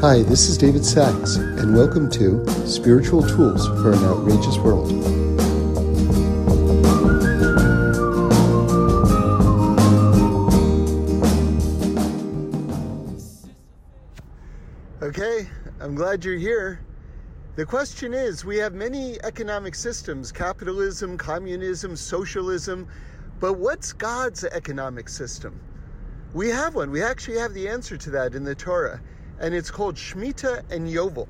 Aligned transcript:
Hi, 0.00 0.22
this 0.22 0.48
is 0.48 0.56
David 0.56 0.82
Sacks, 0.82 1.36
and 1.36 1.76
welcome 1.76 2.10
to 2.12 2.48
Spiritual 2.66 3.20
Tools 3.22 3.66
for 3.82 3.92
an 3.92 4.02
Outrageous 4.02 4.56
World. 4.56 4.90
Okay, 15.02 15.46
I'm 15.80 15.94
glad 15.94 16.24
you're 16.24 16.38
here. 16.38 16.80
The 17.56 17.66
question 17.66 18.14
is 18.14 18.42
we 18.42 18.56
have 18.56 18.72
many 18.72 19.22
economic 19.22 19.74
systems 19.74 20.32
capitalism, 20.32 21.18
communism, 21.18 21.94
socialism 21.94 22.88
but 23.38 23.58
what's 23.58 23.92
God's 23.92 24.44
economic 24.44 25.10
system? 25.10 25.60
We 26.32 26.48
have 26.48 26.74
one. 26.74 26.90
We 26.90 27.02
actually 27.02 27.36
have 27.36 27.52
the 27.52 27.68
answer 27.68 27.98
to 27.98 28.10
that 28.12 28.34
in 28.34 28.44
the 28.44 28.54
Torah, 28.54 29.02
and 29.40 29.54
it's 29.54 29.70
called 29.70 29.96
Shemitah 29.96 30.62
and 30.70 30.86
Yovel. 30.86 31.26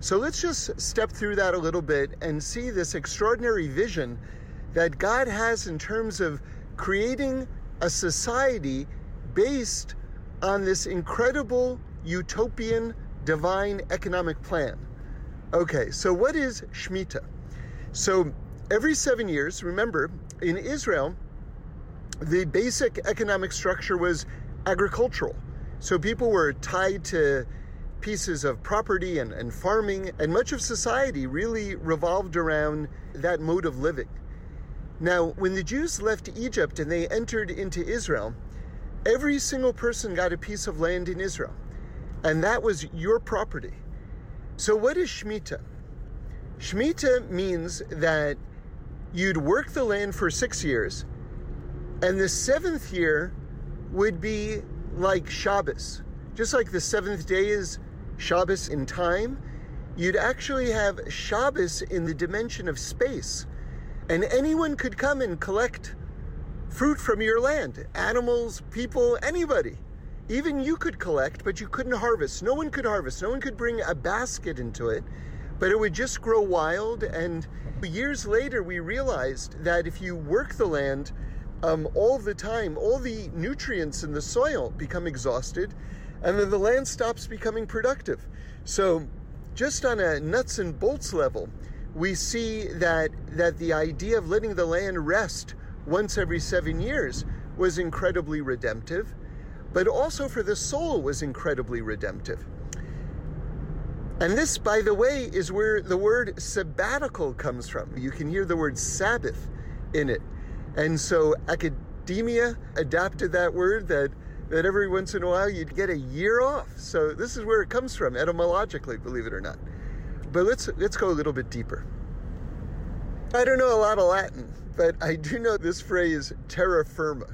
So 0.00 0.16
let's 0.16 0.40
just 0.40 0.80
step 0.80 1.10
through 1.10 1.36
that 1.36 1.54
a 1.54 1.58
little 1.58 1.82
bit 1.82 2.10
and 2.22 2.42
see 2.42 2.70
this 2.70 2.94
extraordinary 2.94 3.66
vision 3.66 4.18
that 4.74 4.96
God 4.98 5.26
has 5.26 5.66
in 5.66 5.78
terms 5.78 6.20
of 6.20 6.40
creating 6.76 7.48
a 7.80 7.90
society 7.90 8.86
based 9.34 9.96
on 10.42 10.64
this 10.64 10.86
incredible 10.86 11.80
utopian 12.04 12.94
divine 13.24 13.80
economic 13.90 14.40
plan. 14.42 14.78
Okay, 15.52 15.90
so 15.90 16.12
what 16.12 16.36
is 16.36 16.62
Shemitah? 16.72 17.24
So 17.92 18.32
every 18.70 18.94
seven 18.94 19.28
years, 19.28 19.64
remember, 19.64 20.10
in 20.42 20.56
Israel, 20.56 21.16
the 22.20 22.44
basic 22.44 23.00
economic 23.06 23.50
structure 23.50 23.96
was 23.96 24.26
agricultural. 24.66 25.34
So 25.80 25.98
people 25.98 26.30
were 26.30 26.52
tied 26.52 27.04
to 27.06 27.46
pieces 28.00 28.44
of 28.44 28.62
property 28.62 29.18
and, 29.18 29.32
and 29.32 29.52
farming, 29.52 30.10
and 30.18 30.32
much 30.32 30.52
of 30.52 30.60
society 30.60 31.26
really 31.26 31.74
revolved 31.76 32.36
around 32.36 32.88
that 33.14 33.40
mode 33.40 33.64
of 33.64 33.78
living. 33.78 34.08
Now, 35.00 35.28
when 35.36 35.54
the 35.54 35.62
Jews 35.62 36.00
left 36.00 36.28
Egypt 36.36 36.78
and 36.78 36.90
they 36.90 37.08
entered 37.08 37.50
into 37.50 37.84
Israel, 37.86 38.34
every 39.06 39.38
single 39.38 39.72
person 39.72 40.14
got 40.14 40.32
a 40.32 40.38
piece 40.38 40.66
of 40.66 40.80
land 40.80 41.08
in 41.08 41.20
Israel, 41.20 41.54
and 42.24 42.42
that 42.42 42.62
was 42.62 42.86
your 42.92 43.20
property. 43.20 43.74
So, 44.56 44.74
what 44.74 44.96
is 44.96 45.08
Shemitah? 45.08 45.60
Shemitah 46.58 47.30
means 47.30 47.82
that 47.90 48.36
you'd 49.12 49.36
work 49.36 49.70
the 49.70 49.84
land 49.84 50.14
for 50.14 50.30
six 50.30 50.64
years 50.64 51.04
and 52.02 52.20
the 52.20 52.28
seventh 52.28 52.92
year 52.92 53.32
would 53.90 54.20
be 54.20 54.62
like 55.00 55.28
Shabbos. 55.30 56.02
Just 56.34 56.54
like 56.54 56.70
the 56.70 56.80
seventh 56.80 57.26
day 57.26 57.48
is 57.48 57.78
Shabbos 58.16 58.68
in 58.68 58.86
time, 58.86 59.40
you'd 59.96 60.16
actually 60.16 60.70
have 60.70 61.00
Shabbos 61.08 61.82
in 61.82 62.04
the 62.04 62.14
dimension 62.14 62.68
of 62.68 62.78
space. 62.78 63.46
And 64.08 64.24
anyone 64.24 64.76
could 64.76 64.96
come 64.96 65.20
and 65.20 65.40
collect 65.40 65.94
fruit 66.68 66.98
from 66.98 67.20
your 67.20 67.40
land 67.40 67.86
animals, 67.94 68.62
people, 68.70 69.18
anybody. 69.22 69.78
Even 70.28 70.60
you 70.60 70.76
could 70.76 70.98
collect, 70.98 71.44
but 71.44 71.60
you 71.60 71.68
couldn't 71.68 71.92
harvest. 71.92 72.42
No 72.42 72.54
one 72.54 72.70
could 72.70 72.84
harvest. 72.84 73.22
No 73.22 73.30
one 73.30 73.40
could 73.40 73.56
bring 73.56 73.80
a 73.80 73.94
basket 73.94 74.58
into 74.58 74.88
it, 74.88 75.02
but 75.58 75.70
it 75.70 75.78
would 75.78 75.94
just 75.94 76.20
grow 76.20 76.40
wild. 76.40 77.02
And 77.02 77.46
years 77.82 78.26
later, 78.26 78.62
we 78.62 78.80
realized 78.80 79.62
that 79.64 79.86
if 79.86 80.00
you 80.00 80.16
work 80.16 80.54
the 80.54 80.66
land, 80.66 81.12
um, 81.62 81.88
all 81.94 82.18
the 82.18 82.34
time, 82.34 82.76
all 82.78 82.98
the 82.98 83.28
nutrients 83.34 84.04
in 84.04 84.12
the 84.12 84.22
soil 84.22 84.70
become 84.76 85.06
exhausted, 85.06 85.74
and 86.22 86.38
then 86.38 86.50
the 86.50 86.58
land 86.58 86.86
stops 86.86 87.26
becoming 87.26 87.66
productive. 87.66 88.26
So, 88.64 89.06
just 89.54 89.84
on 89.84 89.98
a 89.98 90.20
nuts 90.20 90.58
and 90.58 90.78
bolts 90.78 91.12
level, 91.12 91.48
we 91.94 92.14
see 92.14 92.68
that 92.74 93.10
that 93.36 93.58
the 93.58 93.72
idea 93.72 94.18
of 94.18 94.28
letting 94.28 94.54
the 94.54 94.66
land 94.66 95.06
rest 95.06 95.54
once 95.86 96.18
every 96.18 96.38
seven 96.38 96.80
years 96.80 97.24
was 97.56 97.78
incredibly 97.78 98.40
redemptive, 98.40 99.14
but 99.72 99.88
also 99.88 100.28
for 100.28 100.42
the 100.42 100.54
soul 100.54 101.02
was 101.02 101.22
incredibly 101.22 101.80
redemptive. 101.80 102.44
And 104.20 104.36
this, 104.36 104.58
by 104.58 104.82
the 104.82 104.94
way, 104.94 105.30
is 105.32 105.52
where 105.52 105.80
the 105.80 105.96
word 105.96 106.40
sabbatical 106.40 107.34
comes 107.34 107.68
from. 107.68 107.96
You 107.96 108.10
can 108.10 108.28
hear 108.28 108.44
the 108.44 108.56
word 108.56 108.76
Sabbath 108.76 109.48
in 109.94 110.10
it. 110.10 110.20
And 110.76 110.98
so 110.98 111.34
academia 111.48 112.56
adapted 112.76 113.32
that 113.32 113.52
word 113.52 113.88
that 113.88 114.10
that 114.48 114.64
every 114.64 114.88
once 114.88 115.14
in 115.14 115.22
a 115.22 115.28
while 115.28 115.50
you'd 115.50 115.74
get 115.76 115.90
a 115.90 115.96
year 115.96 116.40
off. 116.40 116.68
So 116.76 117.12
this 117.12 117.36
is 117.36 117.44
where 117.44 117.60
it 117.60 117.68
comes 117.68 117.94
from 117.94 118.16
etymologically, 118.16 118.96
believe 118.96 119.26
it 119.26 119.32
or 119.32 119.40
not. 119.40 119.58
But 120.32 120.44
let's 120.44 120.68
let's 120.76 120.96
go 120.96 121.08
a 121.08 121.12
little 121.12 121.32
bit 121.32 121.50
deeper. 121.50 121.84
I 123.34 123.44
don't 123.44 123.58
know 123.58 123.74
a 123.74 123.80
lot 123.80 123.98
of 123.98 124.04
Latin, 124.04 124.50
but 124.76 124.96
I 125.02 125.16
do 125.16 125.38
know 125.38 125.56
this 125.58 125.80
phrase 125.80 126.32
terra 126.48 126.84
firma. 126.84 127.26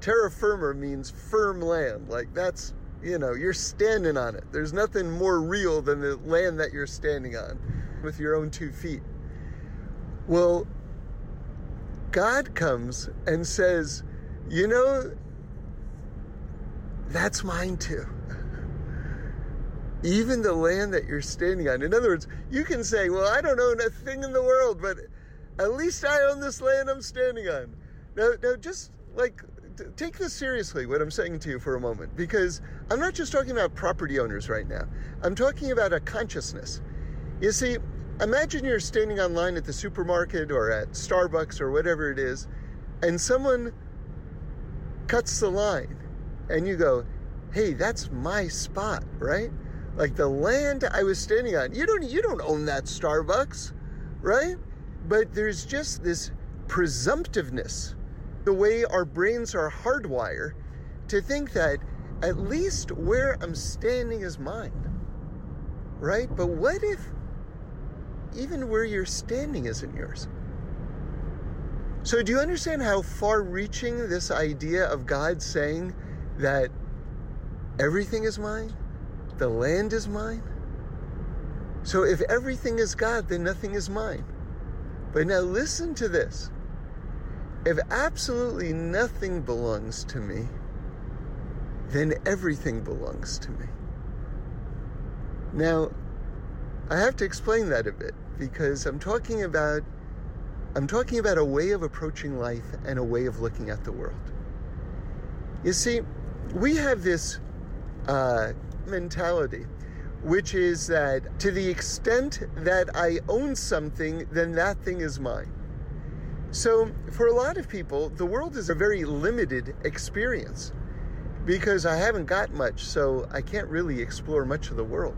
Terra 0.00 0.30
firma 0.30 0.74
means 0.74 1.10
firm 1.10 1.60
land. 1.60 2.08
Like 2.08 2.32
that's, 2.32 2.74
you 3.02 3.18
know, 3.18 3.32
you're 3.32 3.52
standing 3.52 4.16
on 4.16 4.36
it. 4.36 4.44
There's 4.52 4.72
nothing 4.72 5.10
more 5.10 5.40
real 5.40 5.82
than 5.82 6.00
the 6.00 6.16
land 6.18 6.60
that 6.60 6.72
you're 6.72 6.86
standing 6.86 7.36
on 7.36 7.58
with 8.04 8.20
your 8.20 8.36
own 8.36 8.50
two 8.50 8.70
feet. 8.70 9.02
Well, 10.28 10.66
God 12.12 12.54
comes 12.54 13.08
and 13.26 13.46
says, 13.46 14.04
You 14.48 14.68
know, 14.68 15.12
that's 17.08 17.42
mine 17.42 17.78
too. 17.78 18.06
Even 20.04 20.42
the 20.42 20.52
land 20.52 20.92
that 20.94 21.06
you're 21.06 21.22
standing 21.22 21.68
on. 21.68 21.82
In 21.82 21.94
other 21.94 22.08
words, 22.08 22.28
you 22.50 22.64
can 22.64 22.84
say, 22.84 23.08
Well, 23.08 23.26
I 23.26 23.40
don't 23.40 23.58
own 23.58 23.80
a 23.80 23.90
thing 23.90 24.22
in 24.22 24.32
the 24.32 24.42
world, 24.42 24.80
but 24.80 24.98
at 25.58 25.72
least 25.72 26.04
I 26.04 26.22
own 26.30 26.40
this 26.40 26.60
land 26.60 26.88
I'm 26.88 27.02
standing 27.02 27.48
on. 27.48 27.74
Now, 28.14 28.32
now 28.42 28.56
just 28.56 28.92
like 29.14 29.42
take 29.96 30.18
this 30.18 30.32
seriously, 30.32 30.86
what 30.86 31.00
I'm 31.00 31.10
saying 31.10 31.38
to 31.40 31.50
you 31.50 31.58
for 31.58 31.76
a 31.76 31.80
moment, 31.80 32.16
because 32.16 32.60
I'm 32.90 33.00
not 33.00 33.14
just 33.14 33.32
talking 33.32 33.52
about 33.52 33.74
property 33.74 34.18
owners 34.18 34.48
right 34.48 34.68
now. 34.68 34.84
I'm 35.22 35.34
talking 35.34 35.72
about 35.72 35.92
a 35.92 36.00
consciousness. 36.00 36.82
You 37.40 37.52
see, 37.52 37.78
Imagine 38.20 38.64
you're 38.64 38.78
standing 38.78 39.18
online 39.18 39.56
at 39.56 39.64
the 39.64 39.72
supermarket 39.72 40.52
or 40.52 40.70
at 40.70 40.90
Starbucks 40.90 41.60
or 41.60 41.70
whatever 41.70 42.10
it 42.10 42.18
is, 42.18 42.46
and 43.02 43.20
someone 43.20 43.72
cuts 45.08 45.40
the 45.40 45.50
line, 45.50 45.96
and 46.48 46.68
you 46.68 46.76
go, 46.76 47.04
"Hey, 47.52 47.72
that's 47.72 48.10
my 48.10 48.48
spot, 48.48 49.02
right?" 49.18 49.50
Like 49.96 50.14
the 50.14 50.28
land 50.28 50.84
I 50.84 51.02
was 51.02 51.18
standing 51.18 51.56
on. 51.56 51.74
You 51.74 51.84
don't 51.86 52.02
you 52.02 52.22
don't 52.22 52.40
own 52.42 52.66
that 52.66 52.84
Starbucks, 52.84 53.72
right? 54.20 54.56
But 55.08 55.34
there's 55.34 55.64
just 55.64 56.04
this 56.04 56.30
presumptiveness, 56.68 57.94
the 58.44 58.52
way 58.52 58.84
our 58.84 59.04
brains 59.04 59.54
are 59.54 59.70
hardwired 59.70 60.52
to 61.08 61.20
think 61.20 61.52
that 61.52 61.78
at 62.22 62.38
least 62.38 62.92
where 62.92 63.36
I'm 63.40 63.54
standing 63.54 64.20
is 64.20 64.38
mine. 64.38 64.72
Right? 65.98 66.34
But 66.34 66.46
what 66.48 66.82
if 66.84 67.00
even 68.36 68.68
where 68.68 68.84
you're 68.84 69.06
standing 69.06 69.66
isn't 69.66 69.94
yours. 69.94 70.28
So, 72.04 72.22
do 72.22 72.32
you 72.32 72.40
understand 72.40 72.82
how 72.82 73.02
far 73.02 73.42
reaching 73.42 74.08
this 74.08 74.30
idea 74.30 74.86
of 74.86 75.06
God 75.06 75.40
saying 75.40 75.94
that 76.38 76.70
everything 77.78 78.24
is 78.24 78.38
mine? 78.38 78.74
The 79.38 79.48
land 79.48 79.92
is 79.92 80.08
mine? 80.08 80.42
So, 81.84 82.02
if 82.02 82.20
everything 82.22 82.80
is 82.80 82.96
God, 82.96 83.28
then 83.28 83.44
nothing 83.44 83.74
is 83.74 83.88
mine. 83.88 84.24
But 85.12 85.28
now 85.28 85.40
listen 85.40 85.94
to 85.96 86.08
this. 86.08 86.50
If 87.64 87.78
absolutely 87.90 88.72
nothing 88.72 89.42
belongs 89.42 90.02
to 90.06 90.18
me, 90.18 90.48
then 91.90 92.14
everything 92.26 92.82
belongs 92.82 93.38
to 93.40 93.50
me. 93.50 93.66
Now, 95.52 95.92
I 96.90 96.98
have 96.98 97.14
to 97.16 97.24
explain 97.24 97.68
that 97.68 97.86
a 97.86 97.92
bit 97.92 98.14
because 98.38 98.86
I'm 98.86 98.98
talking 98.98 99.44
about 99.44 99.82
I'm 100.74 100.86
talking 100.86 101.18
about 101.18 101.36
a 101.36 101.44
way 101.44 101.70
of 101.70 101.82
approaching 101.82 102.38
life 102.38 102.64
and 102.86 102.98
a 102.98 103.04
way 103.04 103.26
of 103.26 103.40
looking 103.40 103.68
at 103.68 103.84
the 103.84 103.92
world. 103.92 104.32
You 105.64 105.74
see, 105.74 106.00
we 106.54 106.76
have 106.76 107.02
this 107.02 107.40
uh, 108.08 108.52
mentality, 108.86 109.66
which 110.22 110.54
is 110.54 110.86
that 110.86 111.38
to 111.40 111.50
the 111.50 111.68
extent 111.68 112.40
that 112.56 112.88
I 112.96 113.18
own 113.28 113.54
something, 113.54 114.26
then 114.32 114.52
that 114.52 114.82
thing 114.82 115.02
is 115.02 115.20
mine. 115.20 115.52
So, 116.52 116.90
for 117.12 117.28
a 117.28 117.32
lot 117.32 117.58
of 117.58 117.68
people, 117.68 118.08
the 118.10 118.26
world 118.26 118.56
is 118.56 118.70
a 118.70 118.74
very 118.74 119.04
limited 119.04 119.74
experience 119.84 120.72
because 121.44 121.86
I 121.86 121.96
haven't 121.96 122.26
got 122.26 122.52
much, 122.52 122.84
so 122.84 123.26
I 123.30 123.40
can't 123.40 123.68
really 123.68 124.00
explore 124.00 124.44
much 124.44 124.70
of 124.70 124.76
the 124.76 124.84
world. 124.84 125.16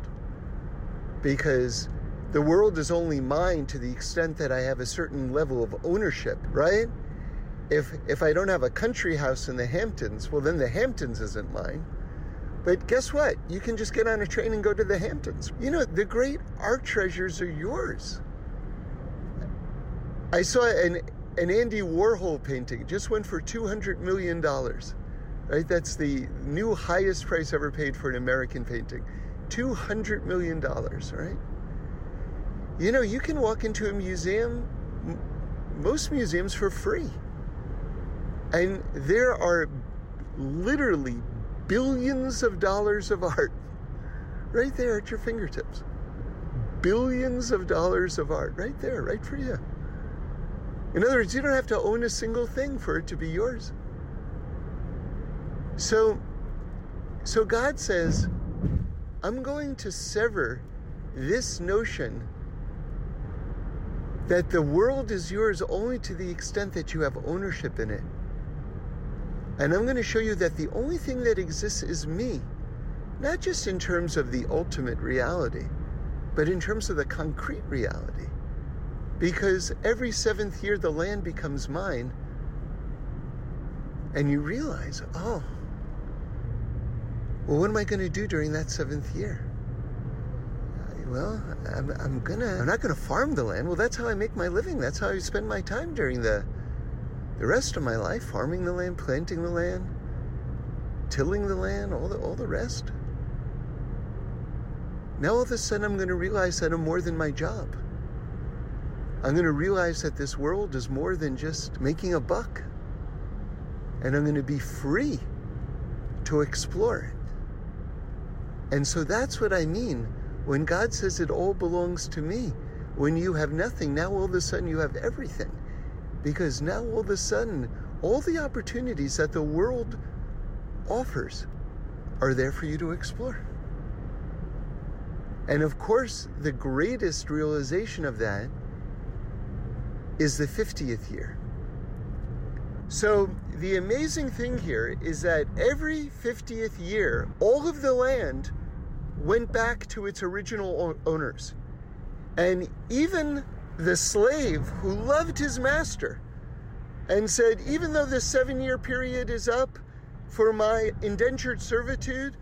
Because 1.23 1.89
the 2.35 2.43
world 2.43 2.79
is 2.79 2.91
only 2.91 3.21
mine 3.21 3.65
to 3.65 3.79
the 3.79 3.89
extent 3.89 4.37
that 4.39 4.51
I 4.51 4.59
have 4.63 4.81
a 4.81 4.87
certain 4.87 5.33
level 5.33 5.63
of 5.63 5.73
ownership, 5.85 6.37
right? 6.51 6.89
If 7.71 7.93
if 8.09 8.25
I 8.25 8.33
don't 8.33 8.49
have 8.49 8.65
a 8.65 8.71
country 8.71 9.17
house 9.17 9.49
in 9.49 9.57
the 9.57 9.67
Hamptons, 9.67 10.33
well 10.33 10.41
then 10.41 10.59
the 10.59 10.69
Hamptons 10.69 11.21
isn't 11.21 11.53
mine. 11.53 11.87
But 12.65 12.89
guess 12.89 13.13
what? 13.13 13.37
You 13.49 13.61
can 13.61 13.77
just 13.77 13.95
get 13.95 14.09
on 14.09 14.21
a 14.21 14.27
train 14.27 14.53
and 14.53 14.65
go 14.65 14.75
to 14.75 14.83
the 14.83 14.99
Hamptons. 14.99 15.53
You 15.61 15.71
know, 15.71 15.85
the 15.85 16.05
great 16.05 16.41
art 16.59 16.83
treasures 16.83 17.41
are 17.41 17.51
yours. 17.51 18.21
I 20.33 20.43
saw 20.43 20.67
an 20.67 21.03
an 21.39 21.53
Andy 21.53 21.83
Warhol 21.83 22.43
painting 22.43 22.85
just 22.89 23.11
went 23.11 23.25
for 23.25 23.41
200 23.41 24.01
million 24.01 24.41
dollars. 24.41 24.97
Right? 25.47 25.69
That's 25.69 25.95
the 25.95 26.27
new 26.43 26.75
highest 26.75 27.27
price 27.27 27.53
ever 27.53 27.71
paid 27.71 27.97
for 27.97 28.11
an 28.11 28.17
American 28.17 28.65
painting. 28.65 29.05
200 29.51 30.27
million 30.27 30.59
dollars, 30.59 31.13
right? 31.13 31.37
You 32.79 32.93
know, 32.93 33.03
you 33.03 33.21
can 33.21 33.41
walk 33.41 33.65
into 33.65 33.89
a 33.89 33.93
museum 33.93 34.69
most 35.81 36.13
museums 36.13 36.55
for 36.55 36.71
free. 36.71 37.11
And 38.53 38.83
there 38.93 39.35
are 39.35 39.69
literally 40.39 41.17
billions 41.67 42.43
of 42.43 42.61
dollars 42.61 43.11
of 43.11 43.23
art 43.23 43.53
right 44.53 44.75
there 44.77 44.99
at 44.99 45.11
your 45.11 45.19
fingertips. 45.19 45.83
Billions 46.81 47.51
of 47.51 47.67
dollars 47.67 48.19
of 48.19 48.31
art 48.31 48.55
right 48.57 48.79
there, 48.81 49.03
right 49.03 49.25
for 49.25 49.37
you. 49.37 49.59
In 50.95 51.03
other 51.03 51.17
words, 51.17 51.35
you 51.35 51.43
don't 51.43 51.53
have 51.53 51.67
to 51.69 51.81
own 51.81 52.05
a 52.05 52.11
single 52.11 52.47
thing 52.47 52.79
for 52.79 52.99
it 52.99 53.07
to 53.09 53.17
be 53.17 53.29
yours. 53.29 53.73
So, 55.77 56.21
so 57.25 57.45
God 57.45 57.81
says, 57.81 58.29
I'm 59.25 59.43
going 59.43 59.75
to 59.77 59.91
sever 59.91 60.61
this 61.17 61.59
notion 61.59 62.29
that 64.29 64.51
the 64.51 64.63
world 64.63 65.11
is 65.11 65.31
yours 65.31 65.63
only 65.63 65.99
to 65.99 66.15
the 66.15 66.31
extent 66.31 66.73
that 66.73 66.95
you 66.95 67.01
have 67.03 67.17
ownership 67.27 67.79
in 67.79 67.91
it. 67.91 68.03
And 69.59 69.73
I'm 69.73 69.85
going 69.85 69.97
to 69.97 70.03
show 70.03 70.19
you 70.19 70.35
that 70.37 70.57
the 70.57 70.69
only 70.71 70.99
thing 70.99 71.23
that 71.25 71.39
exists 71.39 71.83
is 71.83 72.07
me, 72.07 72.41
not 73.21 73.41
just 73.41 73.67
in 73.67 73.79
terms 73.79 74.17
of 74.17 74.33
the 74.33 74.47
ultimate 74.51 74.99
reality, 74.99 75.67
but 76.35 76.49
in 76.49 76.59
terms 76.59 76.91
of 76.91 76.97
the 76.97 77.05
concrete 77.05 77.63
reality. 77.69 78.27
Because 79.19 79.73
every 79.85 80.11
seventh 80.11 80.63
year 80.65 80.77
the 80.77 80.91
land 80.91 81.23
becomes 81.23 81.69
mine, 81.69 82.13
and 84.15 84.31
you 84.31 84.41
realize, 84.41 85.03
oh, 85.15 85.43
well, 87.47 87.61
what 87.61 87.71
am 87.71 87.77
I 87.77 87.85
going 87.85 88.01
to 88.01 88.09
do 88.09 88.27
during 88.27 88.53
that 88.53 88.71
seventh 88.71 89.15
year? 89.15 89.44
Well, 91.15 91.41
I'm, 91.73 91.93
I'm 91.93 92.21
gonna, 92.25 92.59
I'm 92.59 92.67
not 92.67 92.81
gonna 92.81 92.97
farm 92.97 93.37
the 93.37 93.45
land. 93.45 93.69
Well, 93.69 93.77
that's 93.77 93.95
how 93.95 94.09
I 94.09 94.15
make 94.15 94.35
my 94.35 94.49
living. 94.49 94.79
That's 94.79 94.99
how 94.99 95.11
I 95.11 95.19
spend 95.19 95.49
my 95.49 95.61
time 95.61 95.95
during 95.95 96.21
the, 96.21 96.45
the 97.39 97.47
rest 97.47 97.77
of 97.77 97.85
my 97.85 97.95
life, 97.95 98.25
farming 98.25 98.65
the 98.65 98.73
land, 98.73 98.99
planting 98.99 99.41
the 99.45 99.49
land, 99.49 99.87
tilling 101.11 101.47
the 101.47 101.55
land, 101.55 101.95
all 101.95 102.09
the, 102.09 102.19
all 102.19 102.35
the 102.35 102.49
rest. 102.49 102.91
Now 105.21 105.35
all 105.35 105.43
of 105.43 105.53
a 105.53 105.57
sudden 105.57 105.85
I'm 105.85 105.97
to 106.05 106.15
realize 106.17 106.59
that 106.59 106.73
I'm 106.73 106.83
more 106.83 107.01
than 107.01 107.17
my 107.17 107.31
job. 107.31 107.77
I'm 109.23 109.37
to 109.37 109.53
realize 109.53 110.03
that 110.03 110.17
this 110.17 110.37
world 110.37 110.75
is 110.75 110.91
more 110.91 111.15
than 111.15 111.37
just 111.37 111.81
making 111.81 112.15
a 112.15 112.21
buck. 112.21 112.65
And 114.03 114.17
I'm 114.17 114.35
to 114.35 114.43
be 114.43 114.59
free 114.59 115.21
to 116.25 116.41
explore 116.41 117.13
it. 117.13 118.75
And 118.75 118.85
so 118.85 119.05
that's 119.05 119.41
what 119.41 119.53
I 119.53 119.65
mean 119.65 120.09
when 120.47 120.65
God 120.65 120.93
says 120.93 121.21
it 121.21 121.31
all 121.31 121.55
belongs 121.55 122.09
to 122.09 122.21
me. 122.21 122.53
When 122.97 123.17
you 123.17 123.35
have 123.35 123.53
nothing, 123.53 123.95
now 123.95 124.13
all 124.13 124.25
of 124.25 124.35
a 124.35 124.41
sudden 124.41 124.69
you 124.69 124.79
have 124.79 124.97
everything. 124.97 125.51
Because 126.23 126.63
now 126.63 126.85
all 126.85 127.01
of 127.01 127.11
a 127.11 127.17
sudden, 127.17 127.69
all 128.03 128.21
the 128.21 128.39
opportunities 128.39 129.17
that 129.17 129.33
the 129.33 129.43
world 129.43 129.99
offers 130.89 131.47
are 132.21 132.35
there 132.35 132.53
for 132.53 132.67
you 132.67 132.79
to 132.79 132.93
explore. 132.93 133.45
And 135.49 135.63
of 135.63 135.79
course, 135.79 136.29
the 136.41 136.53
greatest 136.53 137.29
realization 137.31 138.05
of 138.05 138.19
that 138.19 138.49
is 140.19 140.39
the 140.39 140.47
50th 140.47 141.11
year. 141.11 141.37
So, 142.89 143.29
the 143.57 143.77
amazing 143.77 144.31
thing 144.31 144.59
here 144.59 144.97
is 145.03 145.23
that 145.23 145.47
every 145.59 146.11
50th 146.23 146.79
year, 146.79 147.29
all 147.41 147.69
of 147.69 147.83
the 147.83 147.93
land 147.93 148.53
went 149.23 149.53
back 149.53 149.87
to 149.89 150.07
its 150.07 150.23
original 150.23 150.97
owners. 151.07 151.55
And 152.37 152.69
even 152.91 153.45
the 153.77 153.97
slave 153.97 154.63
who 154.63 154.93
loved 154.93 155.39
his 155.39 155.59
master 155.59 156.21
and 157.09 157.31
said, 157.31 157.61
Even 157.67 157.93
though 157.93 158.07
this 158.07 158.25
seven 158.25 158.61
year 158.61 158.79
period 158.79 159.31
is 159.31 159.49
up 159.49 159.79
for 160.29 160.53
my 160.53 160.91
indentured 161.03 161.61
servitude, 161.61 162.37